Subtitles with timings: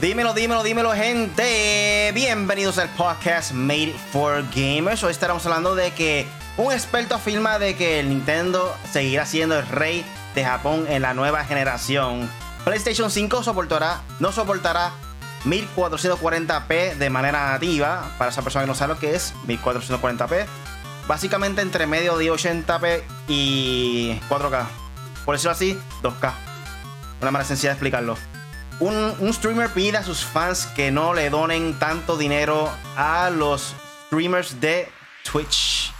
[0.00, 2.12] Dímelo, dímelo, dímelo, gente.
[2.12, 5.02] Bienvenidos al podcast Made for Gamers.
[5.02, 6.26] Hoy estaremos hablando de que
[6.58, 10.04] un experto afirma de que el Nintendo seguirá siendo el rey
[10.34, 12.28] de Japón en la nueva generación.
[12.66, 14.92] PlayStation 5 soportará, no soportará
[15.46, 18.10] 1440p de manera nativa.
[18.18, 20.44] Para esa persona que no sabe lo que es 1440p.
[21.08, 24.66] Básicamente entre medio de 80p y 4K.
[25.24, 26.34] Por decirlo así, 2K.
[27.22, 28.35] Una manera sencilla de explicarlo.
[28.78, 33.74] Un, streamer pide a sus fans que no le donen tanto dinero a los
[34.06, 34.88] streamers de
[35.24, 35.92] Twitch.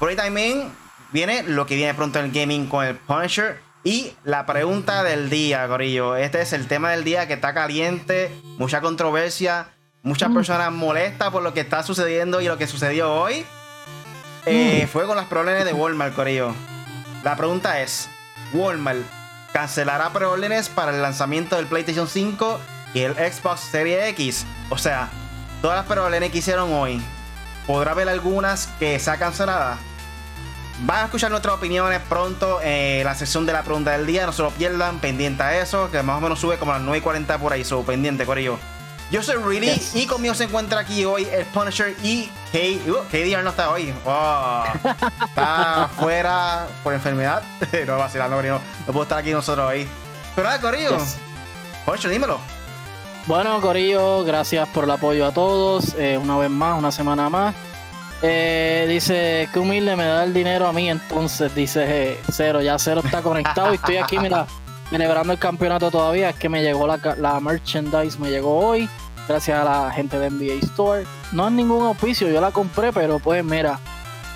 [0.00, 0.72] Por ahí también
[1.12, 3.60] viene lo que viene pronto en el gaming con el Punisher.
[3.84, 6.16] Y la pregunta del día, Corillo.
[6.16, 9.68] Este es el tema del día que está caliente, mucha controversia,
[10.02, 10.34] muchas mm.
[10.34, 13.46] personas molestas por lo que está sucediendo y lo que sucedió hoy.
[14.46, 14.88] Eh, mm.
[14.88, 16.52] Fue con las problemas de Walmart, Corillo.
[17.22, 18.08] La pregunta es:
[18.52, 19.23] Walmart
[19.54, 22.60] cancelará preórdenes para el lanzamiento del PlayStation 5
[22.92, 24.44] y el Xbox Series X.
[24.68, 25.10] O sea,
[25.62, 27.00] todas las preórdenes que hicieron hoy,
[27.64, 29.78] podrá haber algunas que sean canceladas.
[30.80, 34.26] Van a escuchar nuestras opiniones pronto en la sección de la pregunta del día.
[34.26, 36.88] No se lo pierdan, pendiente a eso, que más o menos sube como a las
[36.88, 37.62] 9.40 por ahí.
[37.62, 38.58] So, pendiente, Corillo.
[39.14, 42.58] Yo soy Really y conmigo se encuentra aquí hoy el Punisher y K.
[42.90, 43.94] Uh, KDR no está hoy.
[45.28, 47.44] está fuera por enfermedad.
[47.86, 49.86] no vacilando, no, no puedo estar aquí nosotros hoy.
[50.34, 50.98] Pero nada, Corillo.
[51.86, 52.40] Punisher, dímelo.
[53.28, 55.94] Bueno, Corillo, gracias por el apoyo a todos.
[55.96, 57.54] Eh, una vez más, una semana más.
[58.20, 62.80] Eh, dice que humilde me da el dinero a mí, entonces dice eh, Cero, ya
[62.80, 64.48] Cero está conectado y estoy aquí, mira,
[64.90, 66.30] celebrando el campeonato todavía.
[66.30, 68.90] Es que me llegó la, la merchandise, me llegó hoy
[69.28, 71.04] gracias a la gente de NBA Store.
[71.32, 73.78] No es ningún auspicio, yo la compré, pero pues mira,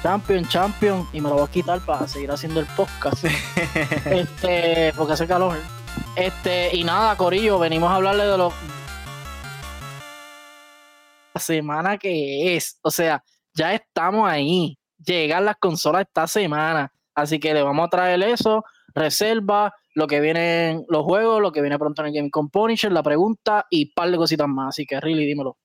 [0.03, 3.25] Champion, Champion, y me lo voy a quitar para seguir haciendo el podcast.
[4.05, 5.59] este, porque hace calor.
[6.17, 8.53] Este, y nada, Corillo, venimos a hablarle de lo
[11.35, 12.79] la semana que es.
[12.83, 13.23] O sea,
[13.55, 14.79] ya estamos ahí.
[15.05, 16.93] Llegan las consolas esta semana.
[17.15, 21.61] Así que le vamos a traer eso, reserva, lo que vienen los juegos, lo que
[21.61, 22.49] viene pronto en el Game con
[22.91, 24.69] la pregunta y un par de cositas más.
[24.69, 25.59] Así que, really, dímelo.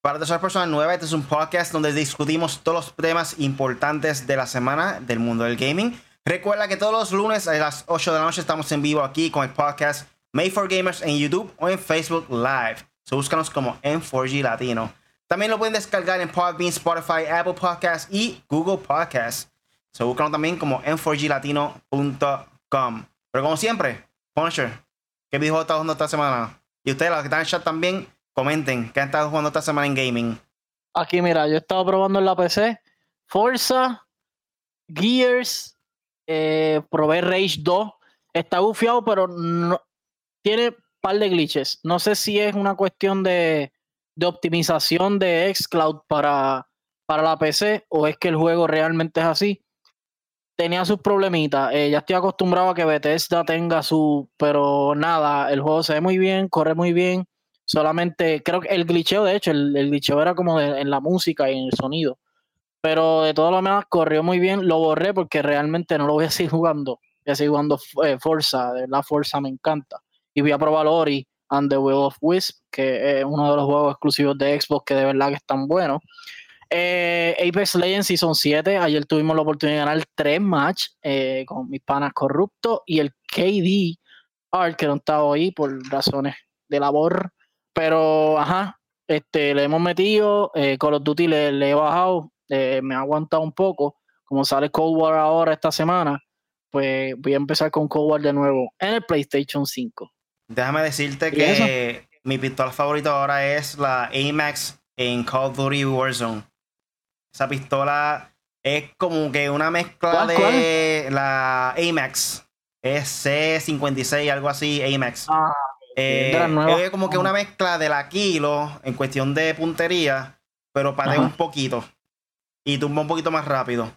[0.00, 4.28] Para todas las personas nuevas, este es un podcast donde discutimos todos los temas importantes
[4.28, 6.00] de la semana del mundo del gaming.
[6.24, 9.32] Recuerda que todos los lunes a las 8 de la noche estamos en vivo aquí
[9.32, 12.76] con el podcast Made for Gamers en YouTube o en Facebook Live.
[13.02, 14.92] So búscanos como M4G Latino.
[15.26, 19.50] También lo pueden descargar en Podbean, Spotify, Apple Podcasts y Google Podcasts.
[19.90, 23.13] So búscanos también como m4glatino.com.
[23.34, 24.70] Pero como siempre, Punisher,
[25.28, 26.62] ¿qué videojuego está jugando esta semana?
[26.84, 29.88] Y ustedes, los que están en chat también, comenten qué han estado jugando esta semana
[29.88, 30.40] en gaming.
[30.94, 32.80] Aquí, mira, yo he estado probando en la PC
[33.26, 34.06] Forza,
[34.86, 35.76] Gears,
[36.28, 37.90] eh, probé Rage 2.
[38.32, 39.80] Está bufiado, pero no,
[40.40, 41.80] tiene un par de glitches.
[41.82, 43.72] No sé si es una cuestión de,
[44.24, 46.68] optimización de Xcloud para
[47.08, 49.64] la PC o es que el juego realmente es así
[50.56, 51.72] tenía sus problemitas.
[51.72, 54.28] Eh, ya estoy acostumbrado a que Bethesda tenga su.
[54.36, 57.26] Pero nada, el juego se ve muy bien, corre muy bien.
[57.64, 61.50] Solamente, creo que el glitcheo, de hecho, el, el glitcheo era como en la música
[61.50, 62.18] y en el sonido.
[62.84, 64.68] Pero de lo demás, corrió muy bien.
[64.68, 67.00] Lo borré porque realmente no lo voy a seguir jugando.
[67.24, 68.72] Voy a seguir jugando eh, Forza.
[68.74, 70.02] De Forza me encanta.
[70.34, 73.64] Y voy a probar Ori and the Will of Wisp, que es uno de los
[73.64, 76.00] juegos exclusivos de Xbox que de verdad que están buenos.
[76.76, 78.78] Eh, Apex Legends Season 7.
[78.78, 83.12] Ayer tuvimos la oportunidad de ganar tres matches eh, con mis panas corruptos y el
[83.32, 83.96] KD
[84.50, 86.34] Art, que no estaba ahí por razones
[86.68, 87.32] de labor.
[87.72, 90.50] Pero, ajá, este, le hemos metido.
[90.56, 92.32] Eh, Call of Duty le, he bajado.
[92.48, 94.00] Eh, me ha aguantado un poco.
[94.24, 96.20] Como sale Cold War ahora esta semana,
[96.70, 100.10] pues voy a empezar con Cold War de nuevo en el PlayStation 5.
[100.48, 106.53] Déjame decirte que mi pistola favorita ahora es la AMAX en Call of Duty Warzone.
[107.34, 108.32] Esa pistola
[108.62, 112.46] es como que una mezcla de la AMAX.
[112.80, 115.26] Es C56, algo así, AMAX.
[115.28, 115.52] Ah,
[115.96, 120.38] eh, es como que una mezcla de la Kilo en cuestión de puntería,
[120.72, 121.84] pero para un poquito.
[122.64, 123.90] Y tumba un poquito más rápido.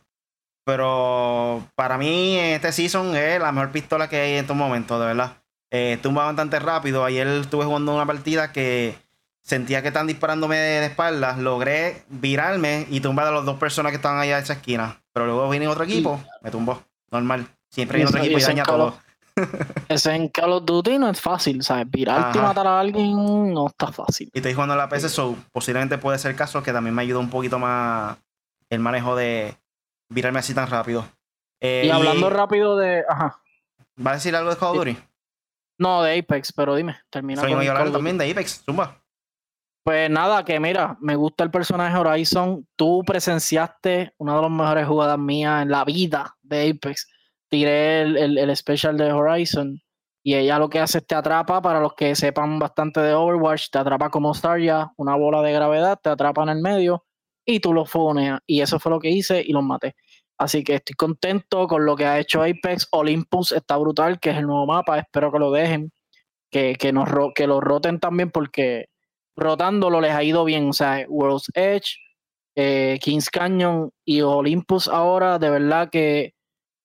[0.66, 5.06] Pero para mí, este season es la mejor pistola que hay en estos momentos, de
[5.06, 5.38] verdad.
[5.72, 7.06] Eh, tumba bastante rápido.
[7.06, 8.98] Ayer estuve jugando una partida que
[9.48, 13.96] sentía que están disparándome de espaldas, logré virarme y tumbar a las dos personas que
[13.96, 15.02] estaban allá en esa esquina.
[15.14, 16.84] Pero luego vine otro equipo, me tumbó.
[17.10, 17.48] Normal.
[17.70, 19.00] Siempre viene otro equipo y daña todo.
[19.88, 21.90] Ese en Call of Duty no es fácil, ¿sabes?
[21.90, 24.30] Virarte y matar a alguien no está fácil.
[24.34, 27.20] Y estoy jugando en la PC, so posiblemente puede ser caso que también me ayuda
[27.20, 28.18] un poquito más
[28.70, 29.56] el manejo de
[30.10, 31.08] virarme así tan rápido.
[31.62, 33.06] Eh, y hablando rápido de.
[33.08, 33.40] Ajá.
[34.06, 34.98] ¿Va a decir algo de Call of Duty?
[35.78, 37.42] No, de Apex, pero dime, termina.
[37.42, 37.92] Soy con Duty.
[37.92, 38.98] también de Apex, zumba.
[39.88, 42.68] Pues nada, que mira, me gusta el personaje Horizon.
[42.76, 47.08] Tú presenciaste una de las mejores jugadas mías en la vida de Apex.
[47.48, 49.82] Tiré el, el, el special de Horizon
[50.22, 53.70] y ella lo que hace es te atrapa, para los que sepan bastante de Overwatch,
[53.72, 57.06] te atrapa como Starya, una bola de gravedad, te atrapa en el medio
[57.46, 58.42] y tú lo foneas.
[58.46, 59.96] Y eso fue lo que hice y los maté.
[60.38, 62.90] Así que estoy contento con lo que ha hecho Apex.
[62.92, 65.00] Olympus está brutal, que es el nuevo mapa.
[65.00, 65.94] Espero que lo dejen,
[66.52, 68.90] que, que, nos, que lo roten también porque
[69.38, 70.70] rotándolo les ha ido bien.
[70.70, 71.98] O sea, World's Edge,
[72.56, 76.34] eh, Kings Canyon y Olympus ahora, de verdad que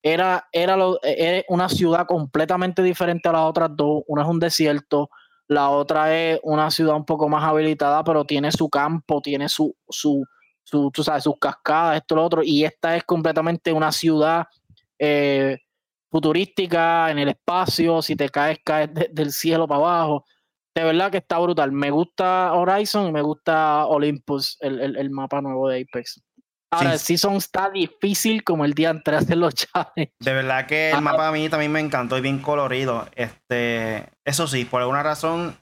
[0.03, 4.03] era, era, lo- era una ciudad completamente diferente a las otras dos.
[4.07, 5.09] Una es un desierto,
[5.47, 9.75] la otra es una ciudad un poco más habilitada, pero tiene su campo, tiene su,
[9.89, 10.23] su,
[10.63, 12.41] su tú sabes, sus cascadas, esto, lo otro.
[12.43, 14.45] Y esta es completamente una ciudad
[14.99, 15.57] eh,
[16.11, 18.01] futurística en el espacio.
[18.01, 20.25] Si te caes, caes de- del cielo para abajo
[20.75, 21.71] de verdad que está brutal.
[21.71, 26.21] Me gusta Horizon y me gusta Olympus, el, el- el mapa nuevo de Apex.
[26.71, 27.05] Ahora, el Sí.
[27.17, 30.15] Season está difícil como el día antes de los challenges.
[30.19, 31.01] De verdad que el Ajá.
[31.01, 33.07] mapa a mí también me encantó y bien colorido.
[33.15, 35.55] Este, eso sí, por alguna razón,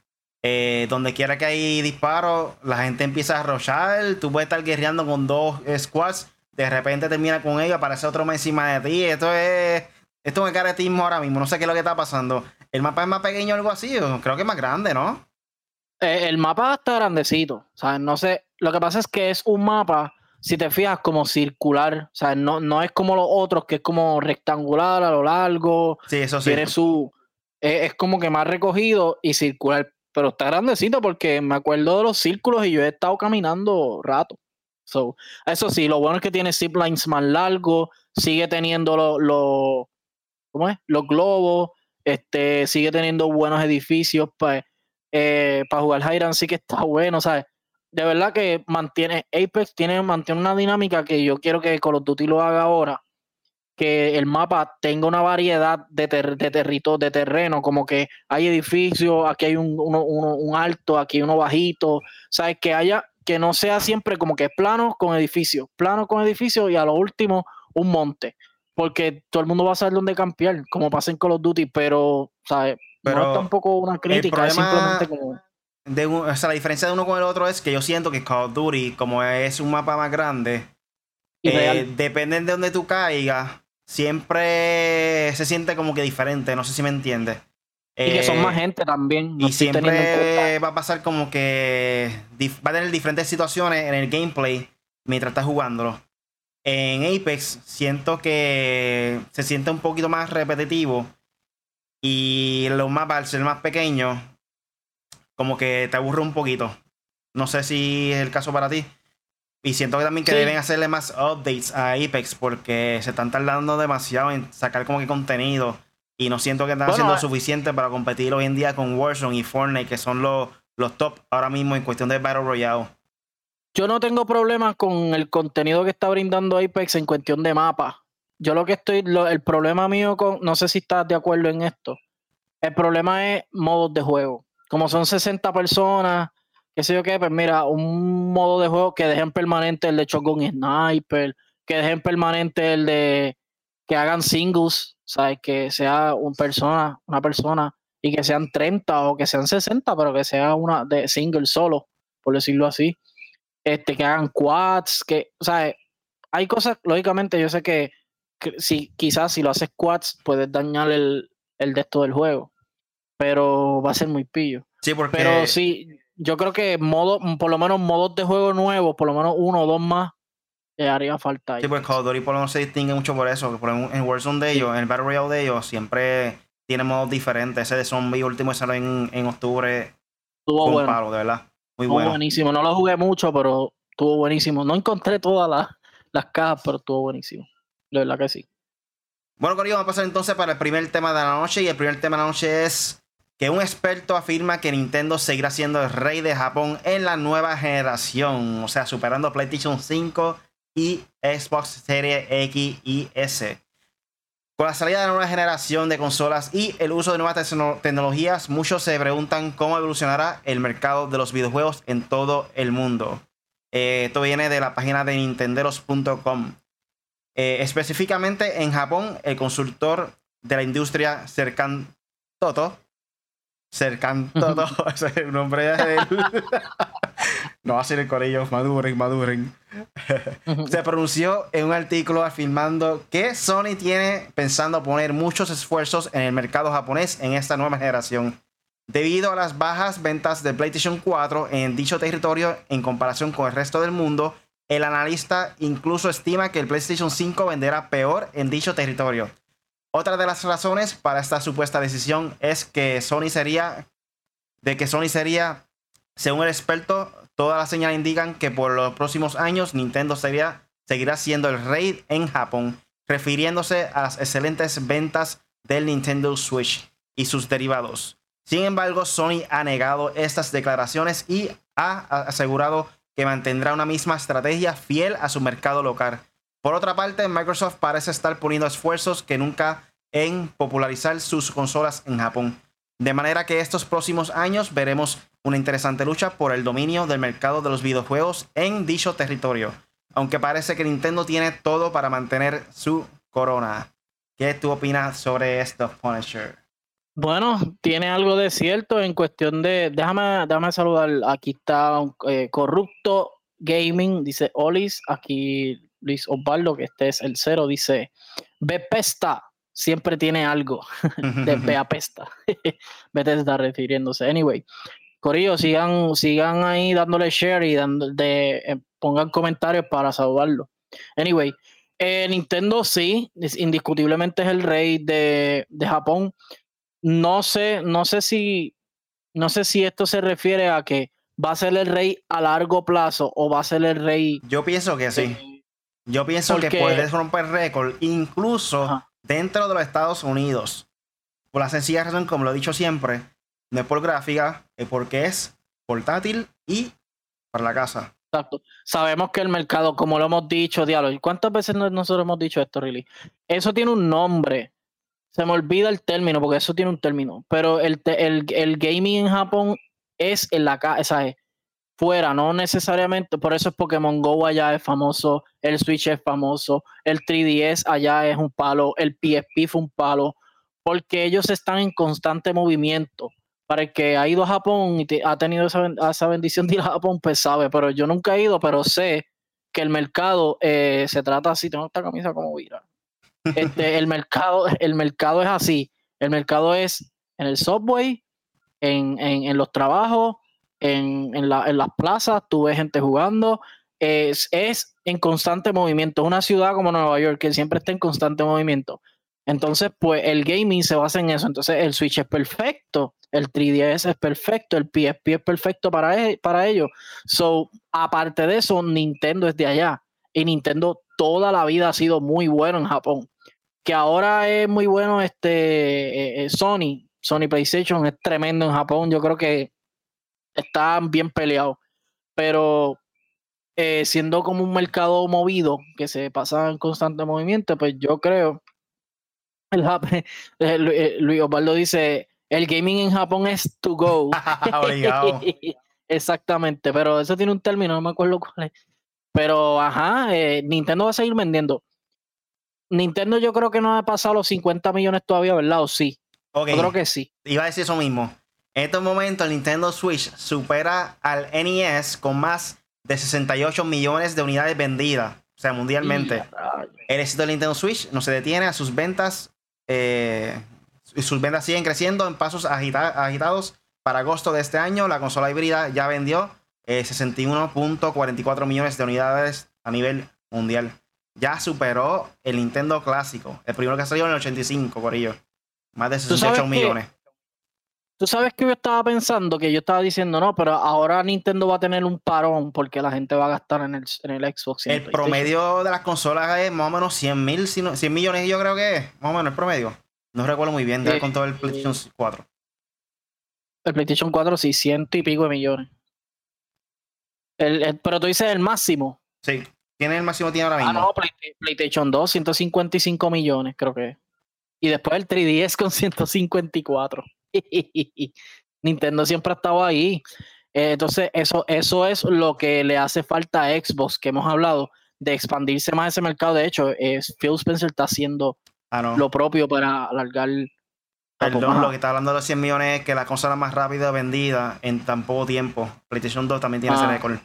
[0.43, 4.15] eh, donde quiera que hay disparos, la gente empieza a rochar.
[4.21, 8.35] Tú puedes estar guerreando con dos squads, de repente termina con ellos, aparece otro más
[8.37, 9.03] encima de ti.
[9.03, 9.83] Esto es,
[10.23, 11.41] esto es un caretismo ahora mismo.
[11.41, 12.45] No sé qué es lo que está pasando.
[12.71, 13.97] ¿El mapa es más pequeño o algo así?
[13.97, 15.27] O Creo que es más grande, ¿no?
[15.99, 17.55] Eh, el mapa está grandecito.
[17.55, 18.45] O sea, no sé.
[18.59, 22.09] Lo que pasa es que es un mapa, si te fijas, como circular.
[22.11, 25.99] O sea, no, no es como los otros, que es como rectangular a lo largo.
[26.07, 26.49] Sí, eso sí.
[26.49, 27.11] Tiene su.
[27.59, 29.93] Es, es como que más recogido y circular.
[30.13, 34.37] Pero está grandecito porque me acuerdo de los círculos y yo he estado caminando rato.
[34.83, 35.15] So,
[35.45, 39.89] eso sí, lo bueno es que tiene ziplines más largos, sigue teniendo los lo,
[40.51, 40.77] ¿cómo es?
[40.85, 41.69] los globos,
[42.05, 44.63] este, sigue teniendo buenos edificios para
[45.81, 47.45] jugar Hiram, sí que está bueno, ¿sabes?
[47.91, 52.03] De verdad que mantiene, Apex tiene, mantiene una dinámica que yo quiero que Call of
[52.05, 53.01] Duty lo haga ahora,
[53.75, 58.47] que el mapa tenga una variedad de, ter- de, territo- de terreno, como que hay
[58.47, 61.99] edificios, aquí hay un, uno- un alto, aquí hay uno bajito,
[62.29, 62.57] ¿sabes?
[62.61, 66.77] Que haya, que no sea siempre como que plano con edificios, plano con edificios y
[66.77, 68.35] a lo último un monte,
[68.75, 71.65] porque todo el mundo va a saber dónde campear, como pasa en Call of Duty,
[71.67, 72.75] pero, ¿sabes?
[72.77, 75.39] no Pero es tampoco una crítica, es simplemente como...
[75.85, 78.11] de un- o sea, la diferencia de uno con el otro es que yo siento
[78.11, 80.65] que Call of Duty, como es un mapa más grande,
[81.43, 86.83] eh, depende de donde tú caigas, siempre se siente como que diferente, no sé si
[86.83, 87.37] me entiendes.
[87.97, 89.37] y que son Eh, más gente también.
[89.37, 92.09] no y siempre va a pasar como que
[92.65, 94.69] va a tener diferentes situaciones en el gameplay
[95.05, 95.99] mientras estás jugándolo.
[96.63, 101.07] En Apex siento que se siente un poquito más repetitivo
[102.01, 104.19] y los mapas al ser más pequeños
[105.35, 106.75] como que te aburre un poquito.
[107.33, 108.85] No sé si es el caso para ti.
[109.63, 110.37] Y siento que también que Sí.
[110.37, 115.07] deben hacerle más updates a Apex porque se están tardando demasiado en sacar como que
[115.07, 115.77] contenido.
[116.17, 117.19] Y no siento que están Bueno, haciendo eh.
[117.19, 121.19] suficiente para competir hoy en día con Warzone y Fortnite, que son los, los top
[121.31, 122.87] ahora mismo en cuestión de Battle Royale.
[123.73, 128.03] Yo no tengo problemas con el contenido que está brindando Apex en cuestión de mapa.
[128.37, 131.61] Yo lo que estoy, el problema mío con, no sé si estás de acuerdo en
[131.61, 131.97] esto.
[132.59, 134.45] El problema es modos de juego.
[134.69, 136.29] Como son 60 personas,
[136.75, 140.05] qué sé yo qué, pues mira, un modo de juego que dejen permanente el de
[140.05, 141.33] Shotgun Sniper,
[141.65, 143.37] que dejen permanente el de
[143.87, 145.39] que hagan singles, ¿sabes?
[145.41, 150.13] Que sea una persona, una persona, y que sean 30 o que sean 60, pero
[150.13, 151.87] que sea una de single solo,
[152.21, 152.97] por decirlo así
[153.63, 155.73] este, que hagan quads, que, o sea,
[156.31, 157.91] hay cosas, lógicamente, yo sé que,
[158.39, 162.51] que si quizás si lo haces quads puedes dañar el, el de esto del juego,
[163.17, 164.65] pero va a ser muy pillo.
[164.81, 168.95] Sí, porque Pero sí, yo creo que modo, por lo menos modos de juego nuevos,
[168.95, 170.11] por lo menos uno o dos más,
[170.77, 171.61] eh, haría falta ahí.
[171.61, 173.51] Sí, pues Call of Duty por lo menos se distingue mucho por eso.
[173.51, 176.83] que por ejemplo, en Warzone de ellos, en el Battle Royale de ellos, siempre tiene
[176.83, 177.67] modos diferentes.
[177.67, 179.93] Ese de zombie último salió en, en octubre.
[180.47, 181.50] Un bueno, palo, de verdad.
[181.87, 182.09] Muy bueno.
[182.09, 182.51] buenísimo.
[182.51, 184.63] No lo jugué mucho, pero estuvo buenísimo.
[184.63, 185.67] No encontré todas las,
[186.11, 187.47] las cajas, pero estuvo buenísimo.
[187.89, 188.47] De verdad que sí.
[189.37, 191.63] Bueno, Corillo, vamos a pasar entonces para el primer tema de la noche.
[191.63, 193.03] Y el primer tema de la noche es
[193.37, 197.57] que un experto afirma que Nintendo seguirá siendo el rey de Japón en la nueva
[197.57, 198.63] generación.
[198.63, 200.37] O sea, superando PlayStation 5
[200.75, 203.59] y Xbox Series X y S.
[204.61, 207.81] Con la salida de la nueva generación de consolas y el uso de nuevas tecno-
[207.81, 213.19] tecnologías, muchos se preguntan cómo evolucionará el mercado de los videojuegos en todo el mundo.
[213.73, 216.53] Eh, esto viene de la página de nintenderos.com.
[217.35, 220.11] Eh, específicamente en Japón, el consultor
[220.43, 221.87] de la industria Serkan
[222.39, 222.77] Toto
[223.73, 224.67] cercando todo.
[224.93, 226.07] Ese es el nombre de él.
[227.63, 228.47] no va a ser el corillo.
[228.49, 229.55] Maduren, maduren.
[230.69, 236.33] Se pronunció en un artículo afirmando que Sony tiene pensando poner muchos esfuerzos en el
[236.33, 238.39] mercado japonés en esta nueva generación.
[238.87, 243.53] Debido a las bajas ventas de PlayStation 4 en dicho territorio en comparación con el
[243.53, 244.35] resto del mundo,
[244.67, 249.29] el analista incluso estima que el PlayStation 5 venderá peor en dicho territorio.
[249.91, 253.87] Otra de las razones para esta supuesta decisión es que Sony sería,
[254.61, 255.65] de que Sony sería,
[256.15, 257.11] según el experto,
[257.43, 262.27] todas las señales indican que por los próximos años Nintendo seguirá siendo el rey en
[262.27, 268.17] Japón, refiriéndose a las excelentes ventas del Nintendo Switch y sus derivados.
[268.45, 274.73] Sin embargo, Sony ha negado estas declaraciones y ha asegurado que mantendrá una misma estrategia
[274.73, 276.21] fiel a su mercado local
[276.61, 282.19] por otra parte, Microsoft parece estar poniendo esfuerzos que nunca en popularizar sus consolas en
[282.19, 282.61] Japón.
[282.99, 287.61] De manera que estos próximos años veremos una interesante lucha por el dominio del mercado
[287.61, 289.73] de los videojuegos en dicho territorio.
[290.13, 293.87] Aunque parece que Nintendo tiene todo para mantener su corona.
[294.37, 296.57] ¿Qué tú opinas sobre esto, Punisher?
[297.15, 299.91] Bueno, tiene algo de cierto en cuestión de.
[299.93, 301.09] Déjame, déjame saludar.
[301.27, 305.01] Aquí está eh, Corrupto Gaming, dice Olis.
[305.07, 308.11] Aquí Luis Osvaldo, que este es el cero, dice,
[308.59, 309.43] Bepesta
[309.73, 310.85] siempre tiene algo
[311.45, 312.29] de Beapesta.
[313.13, 314.29] está refiriéndose.
[314.29, 314.65] Anyway,
[315.21, 320.69] Corillo, sigan, sigan ahí dándole share y dando, de, eh, pongan comentarios para saludarlo.
[321.15, 321.53] Anyway,
[321.99, 326.33] eh, Nintendo sí, indiscutiblemente es el rey de, de, Japón.
[327.03, 328.75] No sé, no sé si,
[329.35, 331.11] no sé si esto se refiere a que
[331.43, 334.41] va a ser el rey a largo plazo o va a ser el rey.
[334.47, 335.63] Yo pienso que sí.
[336.05, 340.87] Yo pienso que puedes romper récord incluso dentro de los Estados Unidos.
[341.51, 343.21] Por la sencilla razón, como lo he dicho siempre,
[343.71, 346.91] no es por gráfica, es porque es portátil y
[347.51, 348.15] para la casa.
[348.31, 348.61] Exacto.
[348.85, 352.79] Sabemos que el mercado, como lo hemos dicho, diálogo, ¿cuántas veces nosotros hemos dicho esto,
[352.79, 353.05] Really?
[353.47, 354.71] Eso tiene un nombre.
[355.33, 357.45] Se me olvida el término, porque eso tiene un término.
[357.49, 359.77] Pero el, el, el gaming en Japón
[360.17, 361.35] es en la casa, es
[362.01, 366.83] fuera, no necesariamente, por eso es Pokémon Go allá es famoso, el Switch es famoso,
[367.03, 370.35] el 3DS allá es un palo, el PSP fue un palo,
[370.81, 373.29] porque ellos están en constante movimiento.
[373.71, 376.91] Para el que ha ido a Japón y ha tenido esa, bendición de ir a
[376.91, 379.27] Japón, pues sabe, pero yo nunca he ido, pero sé
[379.71, 382.83] que el mercado eh, se trata así, tengo esta camisa como vira.
[383.55, 388.25] Este, el mercado, el mercado es así, el mercado es en el subway,
[388.81, 390.35] en, en los trabajos,
[390.81, 393.61] en, en, la, en las plazas, tú ves gente jugando,
[394.01, 396.23] es, es en constante movimiento.
[396.23, 399.01] Es una ciudad como Nueva York que siempre está en constante movimiento.
[399.45, 401.47] Entonces, pues el gaming se basa en eso.
[401.47, 406.37] Entonces, el Switch es perfecto, el 3DS es perfecto, el PSP es perfecto para, e,
[406.37, 406.87] para ello.
[407.25, 410.03] So, aparte de eso, Nintendo es de allá.
[410.33, 413.29] Y Nintendo toda la vida ha sido muy bueno en Japón.
[413.83, 417.07] Que ahora es muy bueno este eh, eh, Sony.
[417.21, 419.11] Sony PlayStation es tremendo en Japón.
[419.11, 419.71] Yo creo que
[420.55, 421.77] están bien peleados.
[422.35, 422.97] Pero
[423.75, 428.63] eh, siendo como un mercado movido que se pasa en constante movimiento, pues yo creo.
[429.71, 429.83] El,
[431.19, 434.29] Luis Osvaldo dice: el gaming en Japón es to go.
[436.07, 438.73] Exactamente, pero eso tiene un término, no me acuerdo cuál es.
[439.33, 440.27] Pero ajá,
[440.63, 441.81] Nintendo va a seguir vendiendo.
[442.89, 445.81] Nintendo yo creo que no ha pasado los 50 millones todavía, ¿verdad?
[445.81, 446.19] ¿O sí?
[446.53, 447.31] Yo creo que sí.
[447.45, 448.33] Iba a decir eso mismo.
[448.73, 454.41] En estos momentos, el Nintendo Switch supera al NES con más de 68 millones de
[454.41, 456.43] unidades vendidas, o sea, mundialmente.
[457.07, 459.53] El éxito del Nintendo Switch no se detiene a sus ventas.
[459.87, 460.61] Eh,
[461.17, 463.75] sus ventas siguen creciendo en pasos agitados.
[464.03, 466.49] Para agosto de este año, la consola híbrida ya vendió
[466.87, 470.91] 61.44 eh, millones de unidades a nivel mundial.
[471.35, 475.35] Ya superó el Nintendo clásico, el primero que salió en el 85 por ello.
[475.93, 477.07] Más de 68 millones.
[478.17, 481.77] Tú sabes que yo estaba pensando, que yo estaba diciendo, no, pero ahora Nintendo va
[481.77, 484.85] a tener un parón porque la gente va a gastar en el, en el Xbox.
[484.85, 488.75] el, promedio de las consolas es más o menos 100 mil, 100 millones yo creo
[488.75, 489.97] que es, más o menos el promedio.
[490.33, 492.47] No recuerdo muy bien, de con todo el PlayStation 4.
[493.83, 495.89] El PlayStation 4 sí, ciento y pico de millones.
[497.57, 499.21] El, pero tú dices el máximo.
[499.43, 499.63] Sí,
[499.97, 500.91] tiene el máximo tiene ahora mismo.
[500.91, 501.13] Ah, no,
[501.59, 504.17] PlayStation 2, 155 millones creo que.
[504.79, 507.23] Y después el 3DS con 154.
[508.83, 510.23] Nintendo siempre ha estado ahí.
[510.73, 514.89] Eh, entonces, eso, eso es lo que le hace falta a Xbox, que hemos hablado,
[515.19, 516.53] de expandirse más ese mercado.
[516.53, 518.57] De hecho, es, Phil Spencer está haciendo
[518.91, 520.49] ah, lo propio para alargar,
[521.39, 524.11] Perdón, lo que está hablando de los 100 millones es que la consola más rápida
[524.11, 525.89] vendida en tan poco tiempo.
[526.07, 527.11] PlayStation 2 también tiene ese Ah.
[527.11, 527.39] récord.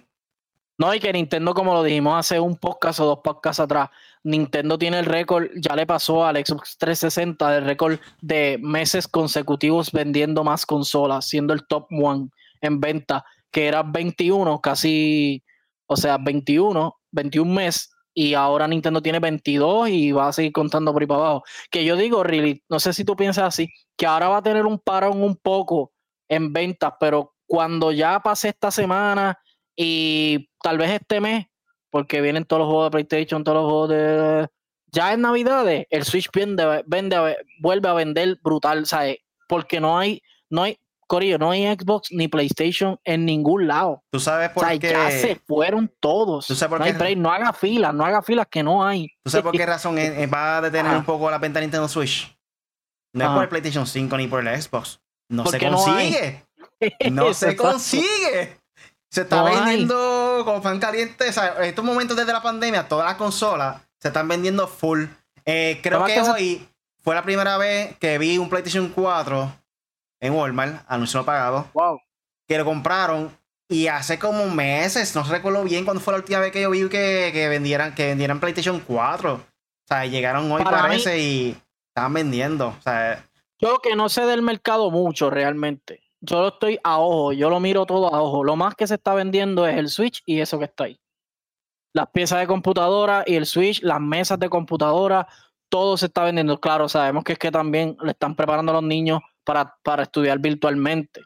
[0.78, 3.88] No, y que Nintendo, como lo dijimos hace un podcast o dos podcasts atrás,
[4.24, 9.90] Nintendo tiene el récord, ya le pasó al Xbox 360 el récord de meses consecutivos
[9.90, 12.28] vendiendo más consolas, siendo el top one
[12.60, 15.42] en venta, que era 21, casi,
[15.86, 20.90] o sea, 21, 21 meses, y ahora Nintendo tiene 22 y va a seguir contando
[20.90, 21.44] por ahí para abajo.
[21.70, 24.64] Que yo digo, really, no sé si tú piensas así, que ahora va a tener
[24.64, 25.92] un parón un poco
[26.26, 29.38] en ventas, pero cuando ya pase esta semana
[29.76, 31.46] y tal vez este mes,
[31.90, 34.48] porque vienen todos los juegos de PlayStation, todos los juegos de...
[34.92, 39.18] Ya en Navidades, el Switch vende, vende vuelve a vender brutal, ¿sabes?
[39.46, 44.02] Porque no hay, no hay, Corillo, no hay Xbox ni PlayStation en ningún lado.
[44.10, 44.90] ¿Tú sabes O por sea, qué?
[44.90, 46.46] ya se fueron todos.
[46.46, 46.98] ¿Tú sabes por no hay qué?
[46.98, 49.08] break, no haga filas, no haga filas que no hay.
[49.22, 50.98] ¿Tú sabes por qué razón va a detener Ajá.
[50.98, 52.36] un poco la venta Nintendo Switch?
[53.12, 55.00] No es por el PlayStation 5 ni por el Xbox.
[55.30, 56.44] No se no consigue.
[57.10, 58.58] No, se consigue.
[59.10, 61.28] Se está No vendiendo como pan caliente.
[61.28, 65.04] O sea, en estos momentos desde la pandemia, todas las consolas se están vendiendo full.
[65.44, 66.68] Eh, creo que hoy
[67.02, 69.50] fue la primera vez que vi un PlayStation 4
[70.20, 72.00] en Walmart, anuncio no pagado, Wow.
[72.48, 73.30] que lo compraron.
[73.68, 76.88] Y hace como meses, no recuerdo bien cuándo fue la última vez que yo vi
[76.88, 79.34] que, que vendieran, que vendieran PlayStation 4.
[79.34, 79.40] O
[79.88, 81.56] sea, llegaron hoy Para mí- parece y
[81.88, 82.68] estaban vendiendo.
[82.68, 83.24] O sea,
[83.58, 86.00] Yo que no sé del mercado mucho realmente.
[86.20, 88.44] Yo lo estoy a ojo, yo lo miro todo a ojo.
[88.44, 91.00] Lo más que se está vendiendo es el Switch y eso que está ahí.
[91.92, 95.26] Las piezas de computadora y el Switch, las mesas de computadora,
[95.68, 96.60] todo se está vendiendo.
[96.60, 100.40] Claro, sabemos que es que también le están preparando a los niños para, para estudiar
[100.40, 101.22] virtualmente,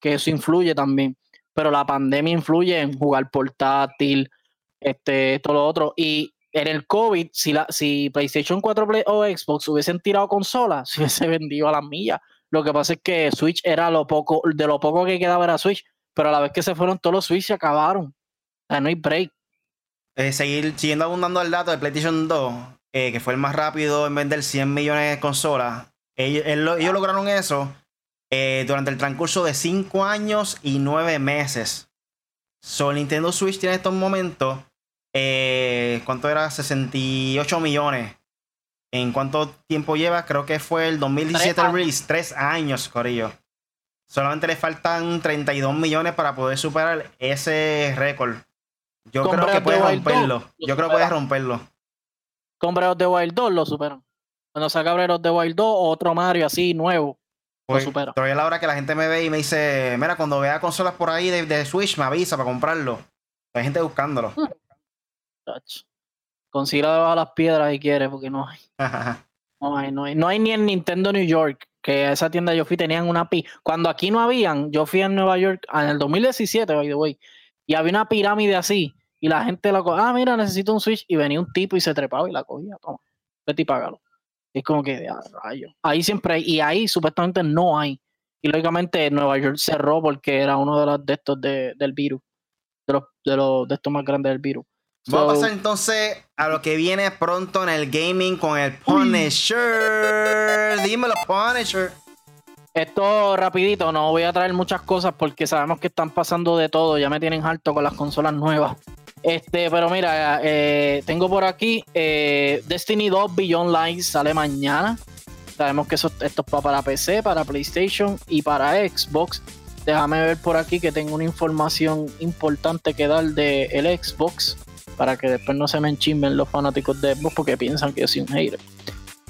[0.00, 1.16] que eso influye también.
[1.54, 4.28] Pero la pandemia influye en jugar portátil,
[4.80, 5.94] este, todo lo otro.
[5.96, 10.90] Y en el COVID, si, la, si PlayStation 4 Play o Xbox hubiesen tirado consolas,
[10.90, 12.20] se hubiese vendido a las millas.
[12.50, 15.56] Lo que pasa es que Switch era lo poco, de lo poco que quedaba era
[15.56, 18.12] Switch, pero a la vez que se fueron todos los Switch se acabaron.
[18.68, 19.32] No hay break.
[20.16, 22.54] eh, seguir siguiendo abundando el dato de PlayStation 2,
[22.92, 25.89] eh, que fue el más rápido en vender 100 millones de consolas.
[26.20, 27.72] Ellos, él ellos lograron eso
[28.30, 31.90] eh, durante el transcurso de 5 años y 9 meses.
[32.62, 34.58] So, Nintendo Switch tiene en estos momentos,
[35.14, 36.50] eh, ¿cuánto era?
[36.50, 38.16] 68 millones.
[38.92, 40.26] ¿En cuánto tiempo lleva?
[40.26, 42.04] Creo que fue el 2017 Tres el release.
[42.06, 43.32] 3 años, Corillo.
[44.06, 48.36] Solamente le faltan 32 millones para poder superar ese récord.
[49.12, 50.40] Yo creo que puede romperlo.
[50.40, 51.60] 2, lo Yo creo que puede romperlo.
[52.60, 54.02] Of the Wild 2 lo superan.
[54.52, 57.18] Cuando saca Breath of the Wild 2, otro Mario así nuevo.
[57.66, 58.12] Pues, supera.
[58.12, 60.60] todavía a la hora que la gente me ve y me dice, mira, cuando vea
[60.60, 62.98] consolas por ahí de, de Switch, me avisa para comprarlo.
[63.54, 64.32] Hay gente buscándolo.
[65.44, 65.84] Touch.
[66.50, 68.58] Consiga debajo de las piedras si quiere, porque no hay.
[69.62, 70.14] No hay, no hay.
[70.14, 73.28] No hay ni en Nintendo New York, que a esa tienda yo fui, tenían una
[73.28, 73.44] pi.
[73.62, 77.18] Cuando aquí no habían, yo fui en Nueva York en el 2017, by the way,
[77.66, 81.04] y había una pirámide así, y la gente la cogía, ah, mira, necesito un Switch,
[81.06, 83.00] y venía un tipo y se trepaba y la cogía, toma,
[83.46, 84.00] vete y págalo.
[84.54, 85.68] Es como que, ah, rayo.
[85.82, 88.00] Ahí siempre hay, y ahí supuestamente no hay.
[88.42, 92.20] Y lógicamente Nueva York cerró porque era uno de los de estos de- del virus,
[92.86, 94.64] de los, de los de estos más grandes del virus.
[95.08, 100.78] Vamos a pasar entonces a lo que viene pronto en el gaming con el Punisher.
[100.84, 101.92] Dímelo, Punisher.
[102.74, 106.98] Esto rapidito, no voy a traer muchas cosas porque sabemos que están pasando de todo,
[106.98, 108.76] ya me tienen harto con las consolas nuevas.
[109.22, 114.98] Este, pero mira, eh, tengo por aquí eh, Destiny 2 Beyond Light sale mañana.
[115.56, 119.42] Sabemos que eso, esto es pa- para PC, para PlayStation y para Xbox.
[119.84, 124.56] Déjame ver por aquí que tengo una información importante que dar de el Xbox
[124.96, 128.08] para que después no se me enchimen los fanáticos de Xbox porque piensan que yo
[128.08, 128.60] soy un hater.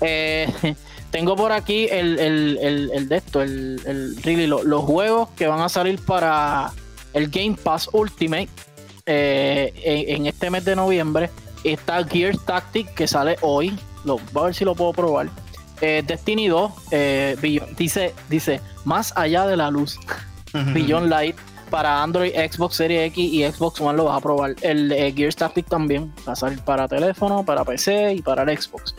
[0.01, 0.49] Eh,
[1.11, 5.61] tengo por aquí el, el, el, de esto, el, really, lo- los juegos que van
[5.61, 6.73] a salir para
[7.13, 8.49] el Game Pass Ultimate
[9.11, 11.31] eh, en, en este mes de noviembre.
[11.65, 13.79] Está Gears Tactic que sale hoy.
[14.05, 15.29] Lo, voy a ver si lo puedo probar.
[15.81, 19.99] Eh, Destiny 2 eh, dice, dice más allá de la luz.
[20.53, 21.37] Beyond Light
[21.71, 24.57] para Android, Xbox Series X y Xbox One lo vas a probar.
[24.63, 28.61] El eh, Gears Tactic también va a salir para teléfono, para PC y para el
[28.61, 28.95] Xbox.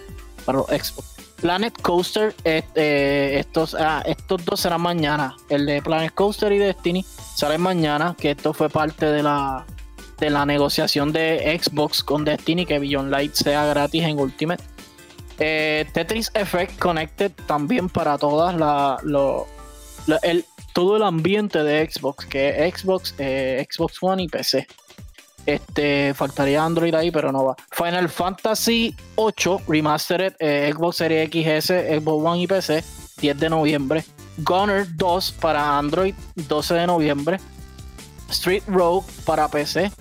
[0.45, 1.15] Para los Xbox.
[1.41, 5.35] Planet Coaster, estos, ah, estos dos serán mañana.
[5.49, 7.03] El de Planet Coaster y Destiny
[7.35, 9.65] salen mañana, que esto fue parte de la
[10.21, 14.63] de la negociación de Xbox con Destiny, que Beyond Light sea gratis en Ultimate.
[15.39, 18.99] Eh, Tetris Effect Connected también para todas la,
[20.21, 24.67] el, todo el ambiente de Xbox, que es Xbox, eh, Xbox One y PC.
[25.47, 27.55] Este, faltaría Android ahí, pero no va.
[27.71, 32.83] Final Fantasy 8 Remastered, eh, Xbox Series XS, Xbox One y PC.
[33.21, 34.05] 10 de noviembre.
[34.37, 37.39] Gunner 2 para Android, 12 de noviembre.
[38.31, 39.91] Street Rogue para PC,